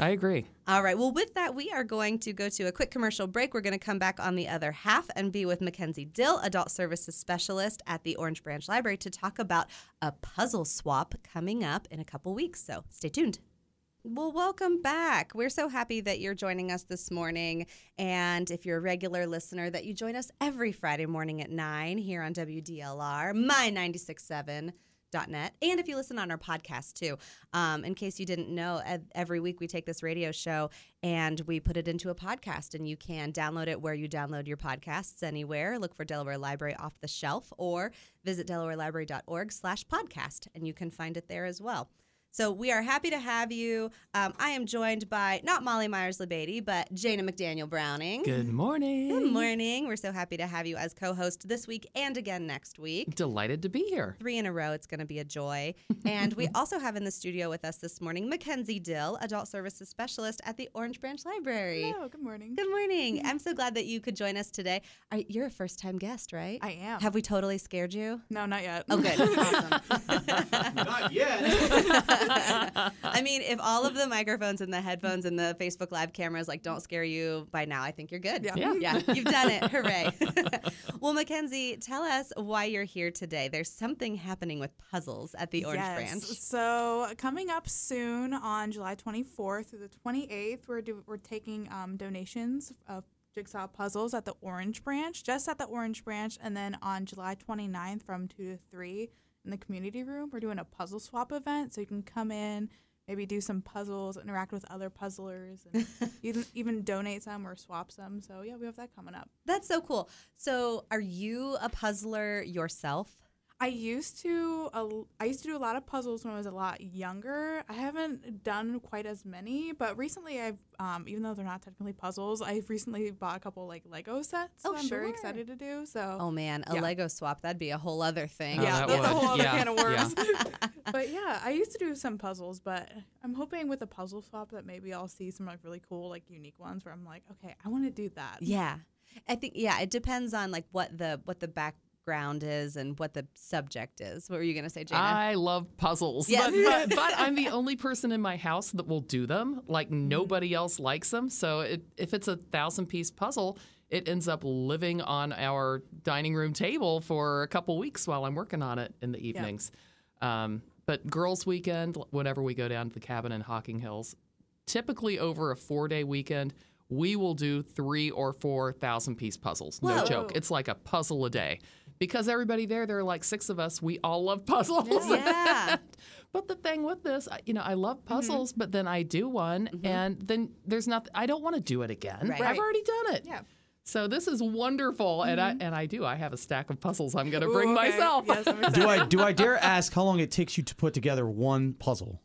I 0.00 0.08
agree. 0.10 0.44
All 0.66 0.82
right. 0.82 0.98
Well, 0.98 1.12
with 1.12 1.34
that, 1.34 1.54
we 1.54 1.70
are 1.70 1.84
going 1.84 2.18
to 2.20 2.32
go 2.32 2.48
to 2.48 2.64
a 2.64 2.72
quick 2.72 2.90
commercial 2.90 3.26
break. 3.26 3.54
We're 3.54 3.60
going 3.60 3.78
to 3.78 3.84
come 3.84 3.98
back 3.98 4.18
on 4.20 4.34
the 4.34 4.48
other 4.48 4.72
half 4.72 5.08
and 5.14 5.30
be 5.32 5.46
with 5.46 5.60
Mackenzie 5.60 6.04
Dyll, 6.04 6.40
Adult 6.42 6.70
Services 6.70 7.14
Specialist 7.14 7.80
at 7.86 8.02
the 8.02 8.16
Orange 8.16 8.42
Branch 8.42 8.68
Library, 8.68 8.96
to 8.98 9.10
talk 9.10 9.38
about 9.38 9.68
a 10.02 10.12
puzzle 10.12 10.64
swap 10.64 11.14
coming 11.22 11.62
up 11.64 11.86
in 11.90 12.00
a 12.00 12.04
couple 12.04 12.34
weeks. 12.34 12.62
So 12.62 12.84
stay 12.90 13.08
tuned. 13.08 13.38
Well, 14.04 14.30
welcome 14.30 14.80
back. 14.80 15.32
We're 15.34 15.50
so 15.50 15.68
happy 15.68 16.00
that 16.02 16.20
you're 16.20 16.34
joining 16.34 16.70
us 16.70 16.84
this 16.84 17.10
morning. 17.10 17.66
And 17.98 18.48
if 18.48 18.64
you're 18.64 18.78
a 18.78 18.80
regular 18.80 19.26
listener, 19.26 19.70
that 19.70 19.84
you 19.84 19.92
join 19.92 20.14
us 20.14 20.30
every 20.40 20.70
Friday 20.70 21.06
morning 21.06 21.42
at 21.42 21.50
9 21.50 21.98
here 21.98 22.22
on 22.22 22.32
WDLR, 22.32 23.34
my 23.34 23.70
96.7. 23.74 24.72
Net. 25.26 25.54
And 25.62 25.80
if 25.80 25.88
you 25.88 25.96
listen 25.96 26.18
on 26.18 26.30
our 26.30 26.36
podcast 26.36 26.92
too, 26.92 27.16
um, 27.54 27.82
in 27.82 27.94
case 27.94 28.20
you 28.20 28.26
didn't 28.26 28.50
know, 28.50 28.82
every 29.14 29.40
week 29.40 29.58
we 29.58 29.66
take 29.66 29.86
this 29.86 30.02
radio 30.02 30.32
show 30.32 30.68
and 31.02 31.40
we 31.46 31.60
put 31.60 31.78
it 31.78 31.88
into 31.88 32.10
a 32.10 32.14
podcast, 32.14 32.74
and 32.74 32.86
you 32.86 32.94
can 32.94 33.32
download 33.32 33.68
it 33.68 33.80
where 33.80 33.94
you 33.94 34.06
download 34.06 34.46
your 34.46 34.58
podcasts 34.58 35.22
anywhere. 35.22 35.78
Look 35.78 35.94
for 35.94 36.04
Delaware 36.04 36.36
Library 36.36 36.76
off 36.76 37.00
the 37.00 37.08
shelf, 37.08 37.50
or 37.56 37.90
visit 38.22 38.46
delawarelibrary.org 38.46 39.50
slash 39.50 39.86
podcast, 39.86 40.46
and 40.54 40.66
you 40.66 40.74
can 40.74 40.90
find 40.90 41.16
it 41.16 41.26
there 41.26 41.46
as 41.46 41.58
well. 41.58 41.88
So 42.30 42.52
we 42.52 42.70
are 42.70 42.82
happy 42.82 43.10
to 43.10 43.18
have 43.18 43.50
you. 43.50 43.90
Um, 44.14 44.32
I 44.38 44.50
am 44.50 44.64
joined 44.66 45.08
by 45.10 45.40
not 45.42 45.64
Molly 45.64 45.88
Meyers 45.88 46.18
LaBadie, 46.18 46.64
but 46.64 46.92
Jana 46.94 47.24
McDaniel 47.24 47.68
Browning. 47.68 48.22
Good 48.22 48.48
morning. 48.48 49.08
Good 49.08 49.32
morning. 49.32 49.88
We're 49.88 49.96
so 49.96 50.12
happy 50.12 50.36
to 50.36 50.46
have 50.46 50.64
you 50.66 50.76
as 50.76 50.94
co-host 50.94 51.48
this 51.48 51.66
week 51.66 51.88
and 51.96 52.16
again 52.16 52.46
next 52.46 52.78
week 52.78 53.14
Delighted 53.16 53.62
to 53.62 53.68
be 53.68 53.80
here. 53.88 54.14
three 54.20 54.38
in 54.38 54.46
a 54.46 54.52
row. 54.52 54.70
It's 54.72 54.86
going 54.86 55.00
to 55.00 55.06
be 55.06 55.18
a 55.18 55.24
joy. 55.24 55.74
And 56.04 56.32
we 56.34 56.46
also 56.54 56.78
have 56.78 56.94
in 56.94 57.02
the 57.02 57.10
studio 57.10 57.48
with 57.50 57.64
us 57.64 57.78
this 57.78 58.00
morning 58.00 58.28
Mackenzie 58.28 58.78
Dyll, 58.78 59.18
Adult 59.20 59.48
Services 59.48 59.88
Specialist 59.88 60.40
at 60.44 60.56
the 60.56 60.68
Orange 60.74 61.00
Branch 61.00 61.24
Library. 61.24 61.90
Hello, 61.90 62.08
good 62.08 62.22
morning. 62.22 62.54
Good 62.54 62.70
morning. 62.70 63.20
I'm 63.24 63.40
so 63.40 63.52
glad 63.52 63.74
that 63.74 63.86
you 63.86 64.00
could 64.00 64.14
join 64.14 64.36
us 64.36 64.50
today. 64.50 64.82
Are, 65.10 65.18
you're 65.28 65.46
a 65.46 65.50
first 65.50 65.80
time 65.80 65.98
guest, 65.98 66.32
right? 66.32 66.60
I 66.62 66.72
am. 66.82 67.00
Have 67.00 67.14
we 67.14 67.22
totally 67.22 67.58
scared 67.58 67.94
you? 67.94 68.20
no, 68.30 68.46
not 68.46 68.62
yet. 68.62 68.84
Oh, 68.90 68.98
good. 68.98 69.20
awesome. 69.88 70.74
Not 70.76 71.12
yet. 71.12 72.17
I 72.20 73.22
mean, 73.22 73.42
if 73.42 73.58
all 73.60 73.86
of 73.86 73.94
the 73.94 74.06
microphones 74.06 74.60
and 74.60 74.72
the 74.72 74.80
headphones 74.80 75.24
and 75.24 75.38
the 75.38 75.56
Facebook 75.60 75.92
Live 75.92 76.12
cameras 76.12 76.48
like 76.48 76.62
don't 76.62 76.80
scare 76.80 77.04
you 77.04 77.46
by 77.50 77.64
now, 77.64 77.82
I 77.82 77.90
think 77.90 78.10
you're 78.10 78.20
good. 78.20 78.44
Yeah. 78.44 78.54
Yeah. 78.56 78.74
yeah, 78.74 79.14
you've 79.14 79.24
done 79.24 79.50
it. 79.50 79.64
Hooray! 79.70 80.10
well, 81.00 81.12
Mackenzie, 81.12 81.76
tell 81.76 82.02
us 82.02 82.32
why 82.36 82.64
you're 82.64 82.84
here 82.84 83.10
today. 83.10 83.48
There's 83.48 83.70
something 83.70 84.14
happening 84.14 84.58
with 84.58 84.70
puzzles 84.90 85.34
at 85.34 85.50
the 85.50 85.64
Orange 85.64 85.82
yes. 85.82 85.96
Branch. 85.96 86.24
So 86.24 87.08
coming 87.18 87.50
up 87.50 87.68
soon 87.68 88.34
on 88.34 88.72
July 88.72 88.94
24th 88.94 89.66
through 89.66 89.80
the 89.80 89.90
28th, 90.04 90.68
we're 90.68 90.80
do, 90.80 91.02
we're 91.06 91.16
taking 91.16 91.68
um, 91.72 91.96
donations 91.96 92.72
of 92.88 93.04
jigsaw 93.34 93.66
puzzles 93.66 94.14
at 94.14 94.24
the 94.24 94.34
Orange 94.40 94.82
Branch, 94.82 95.22
just 95.22 95.48
at 95.48 95.58
the 95.58 95.64
Orange 95.64 96.04
Branch. 96.04 96.36
And 96.42 96.56
then 96.56 96.76
on 96.82 97.06
July 97.06 97.36
29th 97.36 98.02
from 98.02 98.28
2 98.28 98.36
to 98.36 98.58
3 98.70 99.08
in 99.48 99.50
the 99.50 99.64
community 99.64 100.02
room, 100.02 100.28
we're 100.30 100.40
doing 100.40 100.58
a 100.58 100.64
puzzle 100.64 101.00
swap 101.00 101.32
event. 101.32 101.72
So 101.72 101.80
you 101.80 101.86
can 101.86 102.02
come 102.02 102.30
in, 102.30 102.68
maybe 103.08 103.24
do 103.24 103.40
some 103.40 103.62
puzzles, 103.62 104.18
interact 104.18 104.52
with 104.52 104.64
other 104.70 104.90
puzzlers, 104.90 105.66
and 105.72 105.86
even, 106.22 106.44
even 106.54 106.82
donate 106.82 107.22
some 107.22 107.46
or 107.46 107.56
swap 107.56 107.90
some. 107.90 108.20
So 108.20 108.42
yeah, 108.42 108.56
we 108.56 108.66
have 108.66 108.76
that 108.76 108.94
coming 108.94 109.14
up. 109.14 109.30
That's 109.46 109.66
so 109.66 109.80
cool. 109.80 110.10
So, 110.36 110.84
are 110.90 111.00
you 111.00 111.56
a 111.62 111.70
puzzler 111.70 112.42
yourself? 112.42 113.16
I 113.60 113.66
used 113.66 114.22
to 114.22 114.70
uh, 114.72 114.86
I 115.18 115.24
used 115.24 115.42
to 115.42 115.48
do 115.48 115.56
a 115.56 115.58
lot 115.58 115.74
of 115.74 115.84
puzzles 115.84 116.24
when 116.24 116.32
I 116.32 116.36
was 116.36 116.46
a 116.46 116.52
lot 116.52 116.80
younger. 116.80 117.64
I 117.68 117.72
haven't 117.72 118.44
done 118.44 118.78
quite 118.78 119.04
as 119.04 119.24
many, 119.24 119.72
but 119.72 119.98
recently 119.98 120.40
I've 120.40 120.58
um, 120.78 121.06
even 121.08 121.24
though 121.24 121.34
they're 121.34 121.44
not 121.44 121.62
technically 121.62 121.92
puzzles, 121.92 122.40
I've 122.40 122.70
recently 122.70 123.10
bought 123.10 123.36
a 123.36 123.40
couple 123.40 123.66
like 123.66 123.82
Lego 123.84 124.22
sets. 124.22 124.62
Oh, 124.64 124.72
that 124.72 124.78
I'm 124.82 124.88
very 124.88 125.10
excited 125.10 125.48
to 125.48 125.56
do. 125.56 125.86
So 125.86 126.18
Oh 126.20 126.30
man, 126.30 126.62
a 126.68 126.76
Yeah. 126.76 126.82
Lego 126.82 127.08
swap, 127.08 127.42
that'd 127.42 127.58
be 127.58 127.70
a 127.70 127.78
whole 127.78 128.00
other 128.00 128.28
thing. 128.28 128.60
Oh, 128.60 128.62
yeah, 128.62 128.78
that 128.80 128.88
that's 128.88 129.04
a 129.04 129.08
whole 129.08 129.26
other 129.26 129.42
Yeah, 129.42 129.58
can 129.58 129.68
of 129.68 129.76
yeah. 129.76 129.82
worms. 129.82 130.14
but 130.92 131.08
yeah, 131.10 131.40
I 131.42 131.50
used 131.50 131.72
to 131.72 131.78
do 131.78 131.96
some 131.96 132.16
puzzles, 132.16 132.60
but 132.60 132.92
I'm 133.24 133.34
hoping 133.34 133.66
with 133.68 133.82
a 133.82 133.88
puzzle 133.88 134.22
swap 134.22 134.52
that 134.52 134.66
maybe 134.66 134.94
I'll 134.94 135.08
see 135.08 135.32
some 135.32 135.46
like 135.46 135.58
really 135.64 135.82
cool 135.88 136.08
like 136.08 136.22
unique 136.28 136.60
ones 136.60 136.84
where 136.84 136.94
I'm 136.94 137.04
like, 137.04 137.24
okay, 137.32 137.56
I 137.64 137.68
want 137.70 137.84
to 137.86 137.90
do 137.90 138.08
that. 138.14 138.38
Yeah. 138.40 138.76
I 139.26 139.34
think 139.34 139.54
yeah, 139.56 139.80
it 139.80 139.90
depends 139.90 140.32
on 140.32 140.52
like 140.52 140.66
what 140.70 140.96
the 140.96 141.20
what 141.24 141.40
the 141.40 141.48
background 142.08 142.42
is 142.42 142.76
and 142.76 142.98
what 142.98 143.12
the 143.12 143.26
subject 143.34 144.00
is. 144.00 144.28
What 144.30 144.36
were 144.36 144.42
you 144.42 144.54
gonna 144.54 144.70
say, 144.70 144.84
Jana? 144.84 145.02
I 145.02 145.34
love 145.34 145.66
puzzles, 145.76 146.28
Yes. 146.28 146.50
but, 146.50 146.88
but, 146.88 146.96
but 146.96 147.14
I'm 147.18 147.34
the 147.34 147.48
only 147.48 147.76
person 147.76 148.12
in 148.12 148.22
my 148.22 148.36
house 148.36 148.70
that 148.72 148.86
will 148.86 149.00
do 149.02 149.26
them. 149.26 149.60
Like 149.68 149.90
nobody 149.90 150.54
else 150.54 150.80
likes 150.80 151.10
them. 151.10 151.28
So 151.28 151.60
it, 151.60 151.82
if 151.98 152.14
it's 152.14 152.28
a 152.28 152.36
thousand 152.36 152.86
piece 152.86 153.10
puzzle, 153.10 153.58
it 153.90 154.08
ends 154.08 154.26
up 154.26 154.40
living 154.42 155.02
on 155.02 155.32
our 155.34 155.82
dining 156.02 156.34
room 156.34 156.52
table 156.54 157.00
for 157.02 157.42
a 157.42 157.48
couple 157.48 157.78
weeks 157.78 158.06
while 158.06 158.24
I'm 158.24 158.34
working 158.34 158.62
on 158.62 158.78
it 158.78 158.94
in 159.02 159.12
the 159.12 159.18
evenings. 159.18 159.70
Um, 160.22 160.62
but 160.86 161.06
girls' 161.06 161.44
weekend, 161.44 161.98
whenever 162.10 162.42
we 162.42 162.54
go 162.54 162.68
down 162.68 162.88
to 162.88 162.94
the 162.94 163.00
cabin 163.00 163.32
in 163.32 163.42
Hocking 163.42 163.78
Hills, 163.78 164.16
typically 164.66 165.18
over 165.18 165.50
a 165.50 165.56
four 165.56 165.88
day 165.88 166.04
weekend, 166.04 166.54
we 166.90 167.16
will 167.16 167.34
do 167.34 167.62
three 167.62 168.10
or 168.10 168.32
four 168.32 168.72
thousand 168.72 169.16
piece 169.16 169.36
puzzles. 169.36 169.82
No 169.82 170.04
joke. 170.06 170.32
It's 170.34 170.50
like 170.50 170.68
a 170.68 170.74
puzzle 170.74 171.24
a 171.26 171.30
day. 171.30 171.60
Because 171.98 172.28
everybody 172.28 172.66
there, 172.66 172.86
there 172.86 172.98
are 172.98 173.04
like 173.04 173.24
six 173.24 173.48
of 173.48 173.58
us, 173.58 173.82
we 173.82 173.98
all 174.04 174.24
love 174.24 174.46
puzzles. 174.46 175.08
Yeah. 175.08 175.76
but 176.32 176.48
the 176.48 176.54
thing 176.54 176.82
with 176.82 177.02
this, 177.02 177.28
you 177.46 177.54
know, 177.54 177.62
I 177.62 177.74
love 177.74 178.04
puzzles, 178.04 178.52
but 178.52 178.70
then 178.72 178.86
I 178.86 179.02
do 179.02 179.28
one 179.28 179.68
and 179.82 180.20
then 180.20 180.50
there's 180.66 180.86
nothing, 180.86 181.10
I 181.14 181.26
don't 181.26 181.42
want 181.42 181.56
to 181.56 181.60
do 181.60 181.82
it 181.82 181.90
again. 181.90 182.28
Right. 182.28 182.40
I've 182.40 182.58
already 182.58 182.82
done 182.82 183.14
it. 183.14 183.24
Yeah. 183.26 183.40
So 183.88 184.06
this 184.06 184.28
is 184.28 184.42
wonderful. 184.42 185.22
And 185.22 185.40
I 185.40 185.56
and 185.58 185.74
I 185.74 185.86
do. 185.86 186.04
I 186.04 186.14
have 186.16 186.34
a 186.34 186.36
stack 186.36 186.68
of 186.68 186.78
puzzles 186.78 187.14
I'm 187.14 187.30
going 187.30 187.42
to 187.42 187.48
bring 187.48 187.70
Ooh, 187.70 187.78
okay. 187.78 187.88
myself. 187.88 188.26
Yes, 188.28 188.74
Do 188.74 188.86
I 188.86 189.06
do 189.06 189.22
I 189.22 189.32
dare 189.32 189.56
ask 189.64 189.94
how 189.94 190.02
long 190.02 190.20
it 190.20 190.30
takes 190.30 190.58
you 190.58 190.64
to 190.64 190.74
put 190.74 190.92
together 190.92 191.26
one 191.26 191.72
puzzle? 191.72 192.20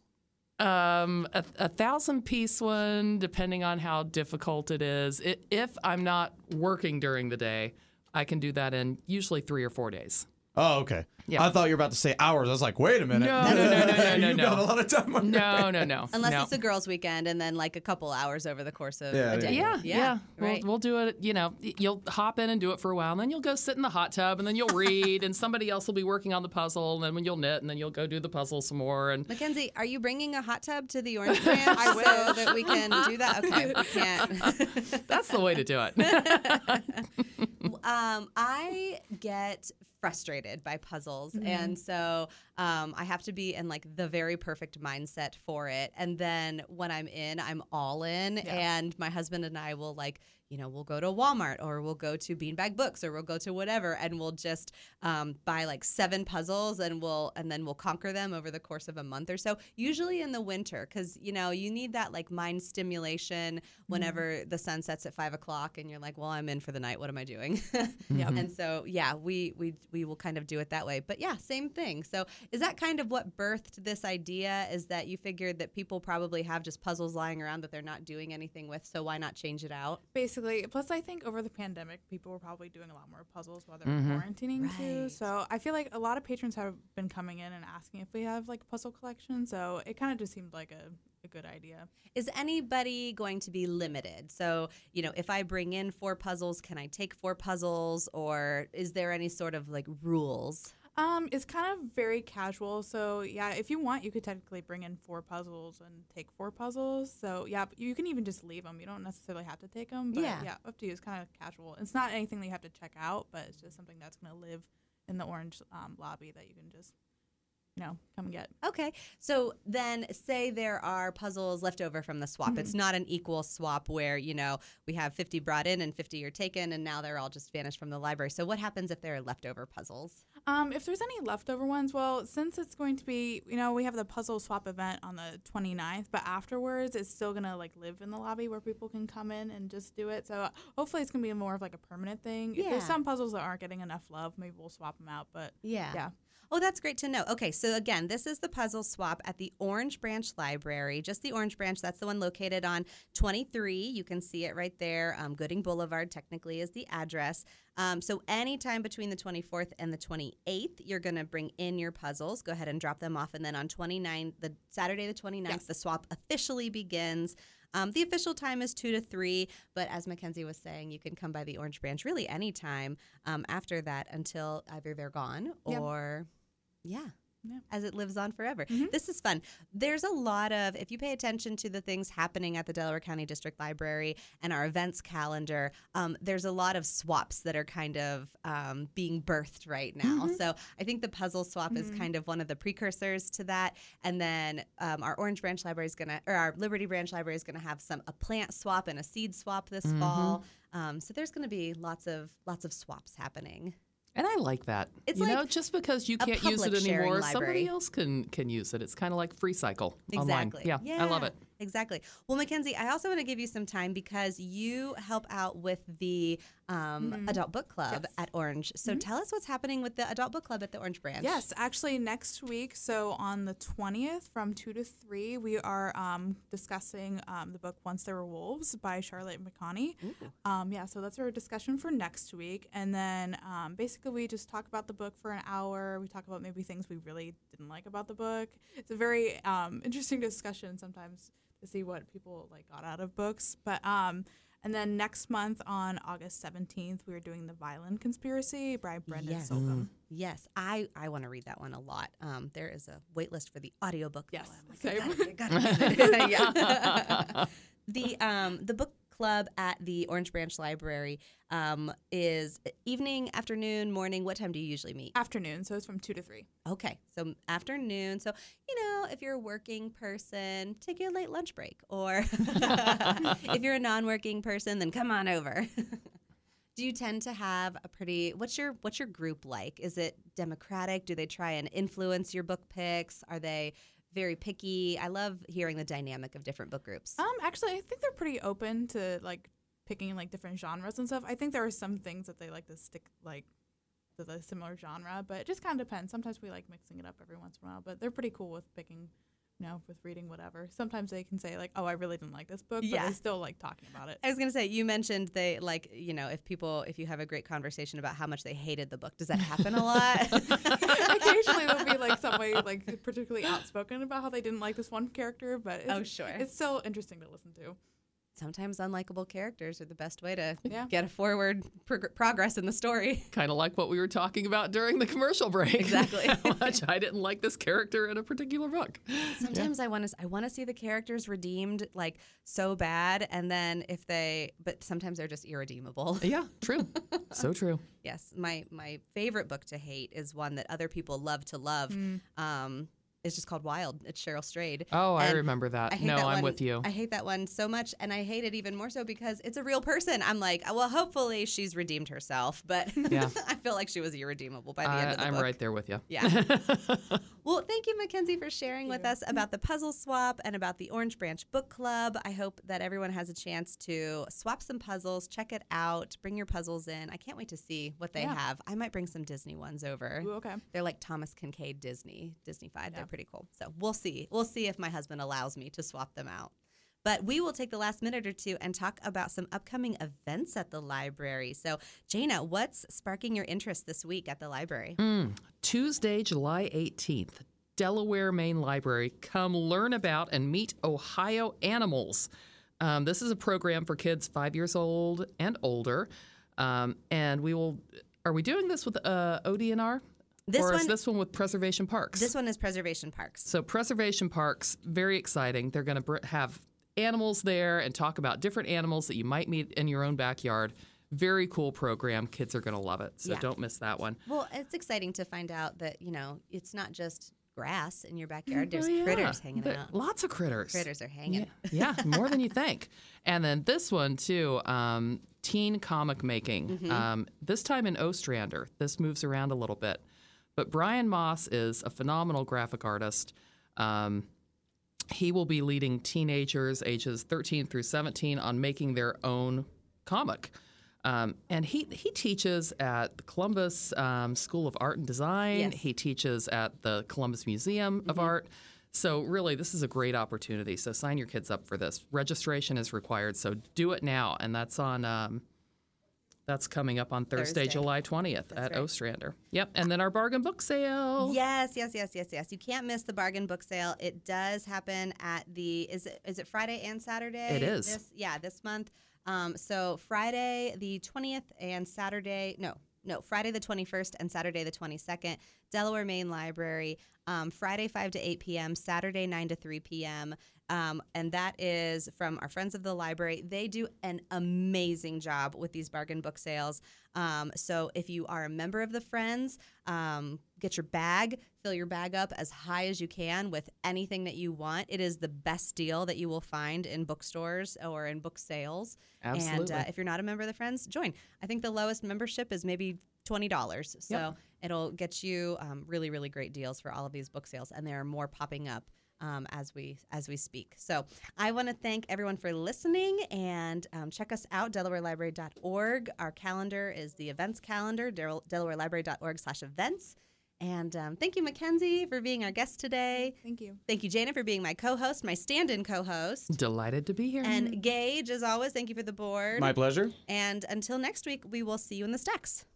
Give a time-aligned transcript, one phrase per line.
[0.59, 5.21] Um, a, a thousand piece one, depending on how difficult it is.
[5.25, 7.75] I if I'm not working during the day,
[8.13, 10.27] I can do that in usually three or four days.
[10.55, 11.05] Oh, okay.
[11.25, 11.41] Yeah.
[11.41, 12.49] I thought you were about to say hours.
[12.49, 13.27] I was like, wait a minute.
[13.27, 14.43] No, no, no, no, no, no, you no.
[14.43, 15.15] got a lot of time.
[15.15, 16.09] On your No, no, no.
[16.11, 16.43] Unless no.
[16.43, 19.31] it's a girls' weekend and then like a couple hours over the course of Yeah,
[19.31, 19.39] a yeah.
[19.39, 19.53] day.
[19.53, 20.17] Yeah, yeah.
[20.37, 20.61] Right.
[20.63, 21.17] We'll, we'll do it.
[21.21, 23.55] You know, you'll hop in and do it for a while, and then you'll go
[23.55, 26.33] sit in the hot tub, and then you'll read, and somebody else will be working
[26.33, 28.61] on the puzzle, and then when you'll knit, and then you'll go do the puzzle
[28.61, 29.11] some more.
[29.11, 32.63] And Mackenzie, are you bringing a hot tub to the Orange Branch so that we
[32.63, 33.45] can do that?
[33.45, 35.07] Okay, we can't.
[35.07, 35.97] that's the way to do it.
[37.83, 39.71] um, I get
[40.03, 44.77] frustrated by puzzles, and so um, I have to be in like the very perfect
[44.81, 45.93] mindset for it.
[45.95, 48.37] And then when I'm in, I'm all in.
[48.39, 50.19] And my husband and I will like,
[50.53, 53.39] you know, we'll go to Walmart or we'll go to Beanbag Books or we'll go
[53.39, 57.73] to whatever, and we'll just um, buy like seven puzzles, and we'll and then we'll
[57.73, 59.57] conquer them over the course of a month or so.
[59.75, 64.59] Usually in the winter, because you know you need that like mind stimulation whenever the
[64.59, 66.99] sun sets at five o'clock, and you're like, well, I'm in for the night.
[66.99, 67.59] What am I doing?
[68.43, 70.99] And so yeah, we we we will kind of do it that way.
[70.99, 72.03] But yeah, same thing.
[72.03, 74.67] So is that kind of what birthed this idea?
[74.71, 78.05] Is that you figured that people probably have just puzzles lying around that they're not
[78.05, 80.01] doing anything with, so why not change it out?
[80.13, 83.63] Basically, plus I think over the pandemic, people were probably doing a lot more puzzles
[83.65, 84.17] while they were mm-hmm.
[84.17, 85.09] quarantining too.
[85.09, 88.07] So I feel like a lot of patrons have been coming in and asking if
[88.13, 89.45] we have like a puzzle collection.
[89.47, 90.89] So it kind of just seemed like a,
[91.23, 91.87] a good idea.
[92.15, 94.31] Is anybody going to be limited?
[94.31, 98.67] So, you know, if I bring in four puzzles, can I take four puzzles or
[98.73, 100.73] is there any sort of like rules?
[100.95, 102.83] Um, it's kind of very casual.
[102.83, 106.51] So yeah, if you want, you could technically bring in four puzzles and take four
[106.51, 107.11] puzzles.
[107.11, 108.79] So yeah, but you can even just leave them.
[108.79, 110.11] You don't necessarily have to take them.
[110.11, 110.41] But Yeah.
[110.43, 110.91] yeah, up to you.
[110.91, 111.75] It's kind of casual.
[111.81, 114.31] It's not anything that you have to check out, but it's just something that's going
[114.33, 114.61] to live
[115.07, 116.93] in the orange um, lobby that you can just,
[117.77, 118.49] know, come get.
[118.65, 118.93] Okay.
[119.19, 122.57] So then say there are puzzles left over from the swap.
[122.57, 126.23] It's not an equal swap where, you know, we have 50 brought in and 50
[126.25, 128.29] are taken and now they're all just vanished from the library.
[128.29, 130.23] So what happens if there are leftover puzzles?
[130.45, 133.85] Um, if there's any leftover ones, well, since it's going to be, you know, we
[133.85, 137.71] have the puzzle swap event on the 29th, but afterwards it's still going to like
[137.75, 140.27] live in the lobby where people can come in and just do it.
[140.27, 142.55] So hopefully it's going to be more of like a permanent thing.
[142.55, 145.53] If there's some puzzles that aren't getting enough love, maybe we'll swap them out, but
[145.63, 145.91] Yeah.
[145.95, 146.09] yeah.
[146.55, 147.23] Oh, that's great to know.
[147.27, 151.31] Okay, so again, this is the puzzle swap at the Orange Branch Library, just the
[151.31, 151.81] Orange Branch.
[151.81, 152.85] That's the one located on
[153.15, 153.75] 23.
[153.75, 155.17] You can see it right there.
[155.19, 157.43] Um, Gooding Boulevard, technically, is the address.
[157.77, 161.91] Um, so, anytime between the 24th and the 28th, you're going to bring in your
[161.91, 162.43] puzzles.
[162.43, 163.33] Go ahead and drop them off.
[163.33, 167.35] And then on 29, the Saturday, the 29th, the swap officially begins.
[167.73, 171.15] Um, the official time is two to three, but as Mackenzie was saying, you can
[171.15, 175.53] come by the Orange Branch really anytime um, after that until either they're gone
[176.25, 176.27] Yep.
[176.83, 177.07] Yeah.
[177.45, 177.59] Yeah.
[177.71, 178.65] As it lives on forever.
[178.93, 179.41] This is fun.
[179.73, 183.01] There's a lot of, if you pay attention to the things happening at the Delaware
[183.01, 187.65] County District Library and our events calendar, um, there's a lot of swaps that are
[187.65, 190.29] kind of um, being birthed right now.
[190.37, 193.75] So I think the puzzle swap is kind of one of the precursors to that.
[194.05, 197.35] And then um, our Orange Branch Library is going to, or our Liberty Branch Library
[197.35, 200.45] is going to have some, a plant swap and a seed swap this fall.
[200.71, 203.75] Um, so there's going to be lots of lots of swaps happening.
[204.15, 204.89] And I like that.
[205.07, 208.73] It's you know, just because you can't use it anymore, somebody else can can use
[208.73, 208.81] it.
[208.81, 210.47] It's kind of like free cycle online.
[210.47, 210.89] Exactly.
[210.89, 211.33] Yeah, I love it.
[211.59, 212.01] Exactly.
[212.27, 215.79] Well, Mackenzie, I also want to give you some time because you help out with
[215.99, 216.39] the
[216.69, 218.13] um, adult book club Yes.
[218.17, 218.71] at Orange.
[218.75, 221.23] So tell us what's happening with the adult book club at the Orange branch.
[221.23, 226.35] Yes, actually, next week, so on the 20th from 2 to 3, we are um,
[226.51, 229.95] discussing um, the book Once There Were Wolves by Charlotte McConaghy.
[230.45, 232.67] Um, yeah, so that's our discussion for next week.
[232.73, 235.99] And then um, basically, we just talk about the book for an hour.
[235.99, 238.49] We talk about maybe things we really didn't like about the book.
[238.75, 241.31] It's a very um, interesting discussion sometimes
[241.63, 243.57] to see what people like got out of books.
[243.63, 244.25] But um,
[244.63, 249.33] and then next month on August 17th, we are doing The Violin Conspiracy by Brendan
[249.37, 249.49] Yes.
[249.49, 249.87] Slocumb.
[250.09, 252.09] Yes, I, I want to read that one a lot.
[252.21, 254.25] Um, there is a wait list for the audiobook.
[254.31, 254.49] Yes,
[254.85, 256.29] I'm like, I gotta- I it.
[256.29, 257.45] yeah.
[257.87, 261.19] the um the book club at the Orange Branch Library
[261.51, 264.23] um, is evening, afternoon, morning.
[264.23, 265.11] What time do you usually meet?
[265.15, 266.45] Afternoon, so it's from 2 to 3.
[266.69, 268.19] Okay, so afternoon.
[268.19, 268.31] So,
[268.67, 271.79] you know, if you're a working person, take your late lunch break.
[271.89, 275.67] Or if you're a non working person, then come on over.
[276.75, 279.79] Do you tend to have a pretty what's your what's your group like?
[279.79, 281.05] Is it democratic?
[281.05, 283.23] Do they try and influence your book picks?
[283.29, 283.73] Are they
[284.13, 284.97] very picky?
[284.99, 287.17] I love hearing the dynamic of different book groups.
[287.17, 289.49] Um, actually, I think they're pretty open to like
[289.85, 291.23] picking like different genres and stuff.
[291.27, 293.45] I think there are some things that they like to stick like
[294.17, 296.11] to the similar genre, but it just kind of depends.
[296.11, 298.51] Sometimes we like mixing it up every once in a while, but they're pretty cool
[298.51, 299.09] with picking,
[299.59, 300.67] know, with reading whatever.
[300.75, 303.07] Sometimes they can say like, "Oh, I really didn't like this book," but Yeah.
[303.07, 304.19] they still like talking about it.
[304.23, 307.19] I was gonna say you mentioned they like you know if people if you have
[307.19, 310.21] a great conversation about how much they hated the book does that happen a lot?
[310.31, 315.07] Occasionally, there'll be like somebody like particularly outspoken about how they didn't like this one
[315.07, 316.27] character, but it's, Oh, sure.
[316.27, 317.75] it's still interesting to listen to.
[318.35, 320.85] Sometimes unlikable characters are the best way to Yeah.
[320.89, 323.23] get a forward prog- progress in the story.
[323.31, 325.73] Kind of like what we were talking about during the commercial break.
[325.83, 326.25] Exactly.
[326.27, 328.99] How much I didn't like this character in a particular book.
[329.39, 333.51] Sometimes I want to I want to see the characters redeemed like so bad, and
[333.51, 336.17] then if they but sometimes they're just irredeemable.
[336.23, 336.87] Yeah, true.
[337.31, 337.79] so true.
[338.03, 341.95] Yes, my my favorite book to hate is one that other people love to love.
[342.37, 342.87] Um,
[343.23, 344.01] it's just called Wild.
[344.05, 344.85] It's Cheryl Strayed.
[344.91, 345.93] Oh, I remember that.
[345.93, 346.43] I no, that I'm one.
[346.43, 346.81] with you.
[346.83, 349.55] I hate that one so much, and I hate it even more so because it's
[349.55, 350.21] a real person.
[350.21, 353.29] I'm like, well, hopefully she's redeemed herself, but Yeah.
[353.47, 355.43] I feel like she was irredeemable by the end I, of the I'm book.
[355.43, 356.01] right there with you.
[356.09, 356.23] Yeah.
[357.45, 360.89] well, thank you, Mackenzie, for sharing with us about the puzzle swap and about the
[360.89, 362.17] Orange Branch Book Club.
[362.25, 366.35] I hope that everyone has a chance to swap some puzzles, check it out, bring
[366.35, 367.09] your puzzles in.
[367.09, 368.35] I can't wait to see what they Yeah.
[368.35, 368.59] have.
[368.67, 370.21] I might bring some Disney ones over.
[370.25, 370.55] Ooh, okay.
[370.73, 372.91] They're like Thomas Kinkade Disney, Disneyfied.
[372.91, 373.05] They're Yeah.
[373.13, 373.47] Pretty cool.
[373.59, 374.27] So we'll see.
[374.31, 376.51] We'll see if my husband allows me to swap them out.
[377.05, 380.57] But we will take the last minute or two and talk about some upcoming events
[380.57, 381.53] at the library.
[381.53, 384.95] So, Jana, what's sparking your interest this week at the library?
[385.61, 387.41] Tuesday, July 18th,
[387.75, 389.11] Delaware Main Library.
[389.21, 392.29] Come learn about and meet Ohio animals.
[392.81, 396.09] Um, this is a program for kids five years old and older.
[396.57, 397.77] Um, and we will,
[398.25, 400.01] are we doing this with uh, ODNR?
[400.47, 402.19] This or is one- this one with Preservation Parks?
[402.19, 403.43] This one is Preservation Parks.
[403.47, 405.69] So preservation parks, very exciting.
[405.69, 406.59] They're going to br- have
[406.97, 410.73] animals there and talk about different animals that you might meet in your own backyard.
[411.11, 412.27] Very cool program.
[412.27, 413.13] Kids are going to love it.
[413.17, 413.39] So Yeah.
[413.39, 414.17] don't miss that one.
[414.27, 418.27] Well, it's exciting to find out that, you know, it's not just grass in your
[418.27, 418.69] backyard.
[418.71, 419.03] There's Oh, yeah.
[419.03, 419.93] critters hanging There- out.
[419.93, 420.71] Lots of critters.
[420.71, 421.47] Critters are hanging.
[421.71, 422.89] Yeah, yeah, more than you think.
[423.25, 426.67] And then this one too, um, teen comic making.
[426.69, 426.91] Mm-hmm.
[426.91, 428.67] Um, this time in Ostrander.
[428.79, 430.01] This moves around a little bit,
[430.55, 433.33] but Brian Moss is a phenomenal graphic artist.
[433.77, 434.27] Um,
[435.11, 439.65] he will be leading teenagers ages 13 through 17 on making their own
[440.05, 440.51] comic.
[441.05, 445.59] Um, and he, he teaches at the Columbus um, School of Art and Design.
[445.59, 445.73] Yes.
[445.73, 448.47] He teaches at the Columbus Museum of Art.
[448.95, 450.77] So, really, this is a great opportunity.
[450.77, 452.05] So, sign your kids up for this.
[452.11, 454.37] Registration is required, so do it now.
[454.39, 455.03] And that's on.
[455.03, 455.41] Um,
[456.45, 457.67] that's coming up on Thursday, Thursday.
[457.67, 458.77] July 20th at right.
[458.77, 459.35] Ostrander.
[459.51, 459.71] Yep.
[459.75, 461.31] And then our bargain book sale.
[461.33, 462.51] Yes, yes, yes, yes, yes.
[462.51, 463.95] You can't miss the bargain book sale.
[463.99, 467.55] It does happen at the is it is it Friday and Saturday?
[467.55, 467.91] It is.
[467.91, 468.91] This, yeah, this month.
[469.25, 472.75] Um, so Friday the twentieth and Saturday no
[473.05, 475.37] no Friday the twenty first and Saturday the twenty second.
[475.71, 476.99] Delaware Main Library.
[477.25, 478.75] Um, Friday five to eight p.m.
[478.75, 480.35] Saturday nine to three p.m.
[480.69, 483.43] Um, and that is from our friends of the library.
[483.45, 486.81] They do an amazing job with these bargain book sales.
[487.15, 491.73] Um, so if you are a member of the Friends, um, get your bag, fill
[491.73, 494.85] your bag up as high as you can with anything that you want.
[494.89, 498.97] It is the best deal that you will find in bookstores or in book sales.
[499.21, 499.75] And Absolutely.
[499.75, 501.13] uh, if you're not a member of the Friends, join.
[501.41, 503.95] I think the lowest membership is maybe twenty dollars.
[503.99, 504.37] So Yep.
[504.63, 507.85] it'll get you um, really, really great deals for all of these book sales, and
[507.87, 508.83] there are more popping up.
[509.21, 511.05] Um, as we as we speak, so
[511.37, 516.09] I want to thank everyone for listening and um, check us out DelawareLibrary.org.
[516.19, 520.15] Our calendar is the events calendar Del- DelawareLibrary.org/events.
[520.59, 523.35] And um, thank you, Mackenzie, for being our guest today.
[523.43, 523.75] Thank you.
[523.87, 526.57] Thank you, Jana, for being my co-host, my stand-in co-host.
[526.57, 527.43] Delighted to be here.
[527.45, 529.59] And Gage, as always, thank you for the board.
[529.59, 530.11] My pleasure.
[530.29, 532.65] and until next week, we will see you in the stacks.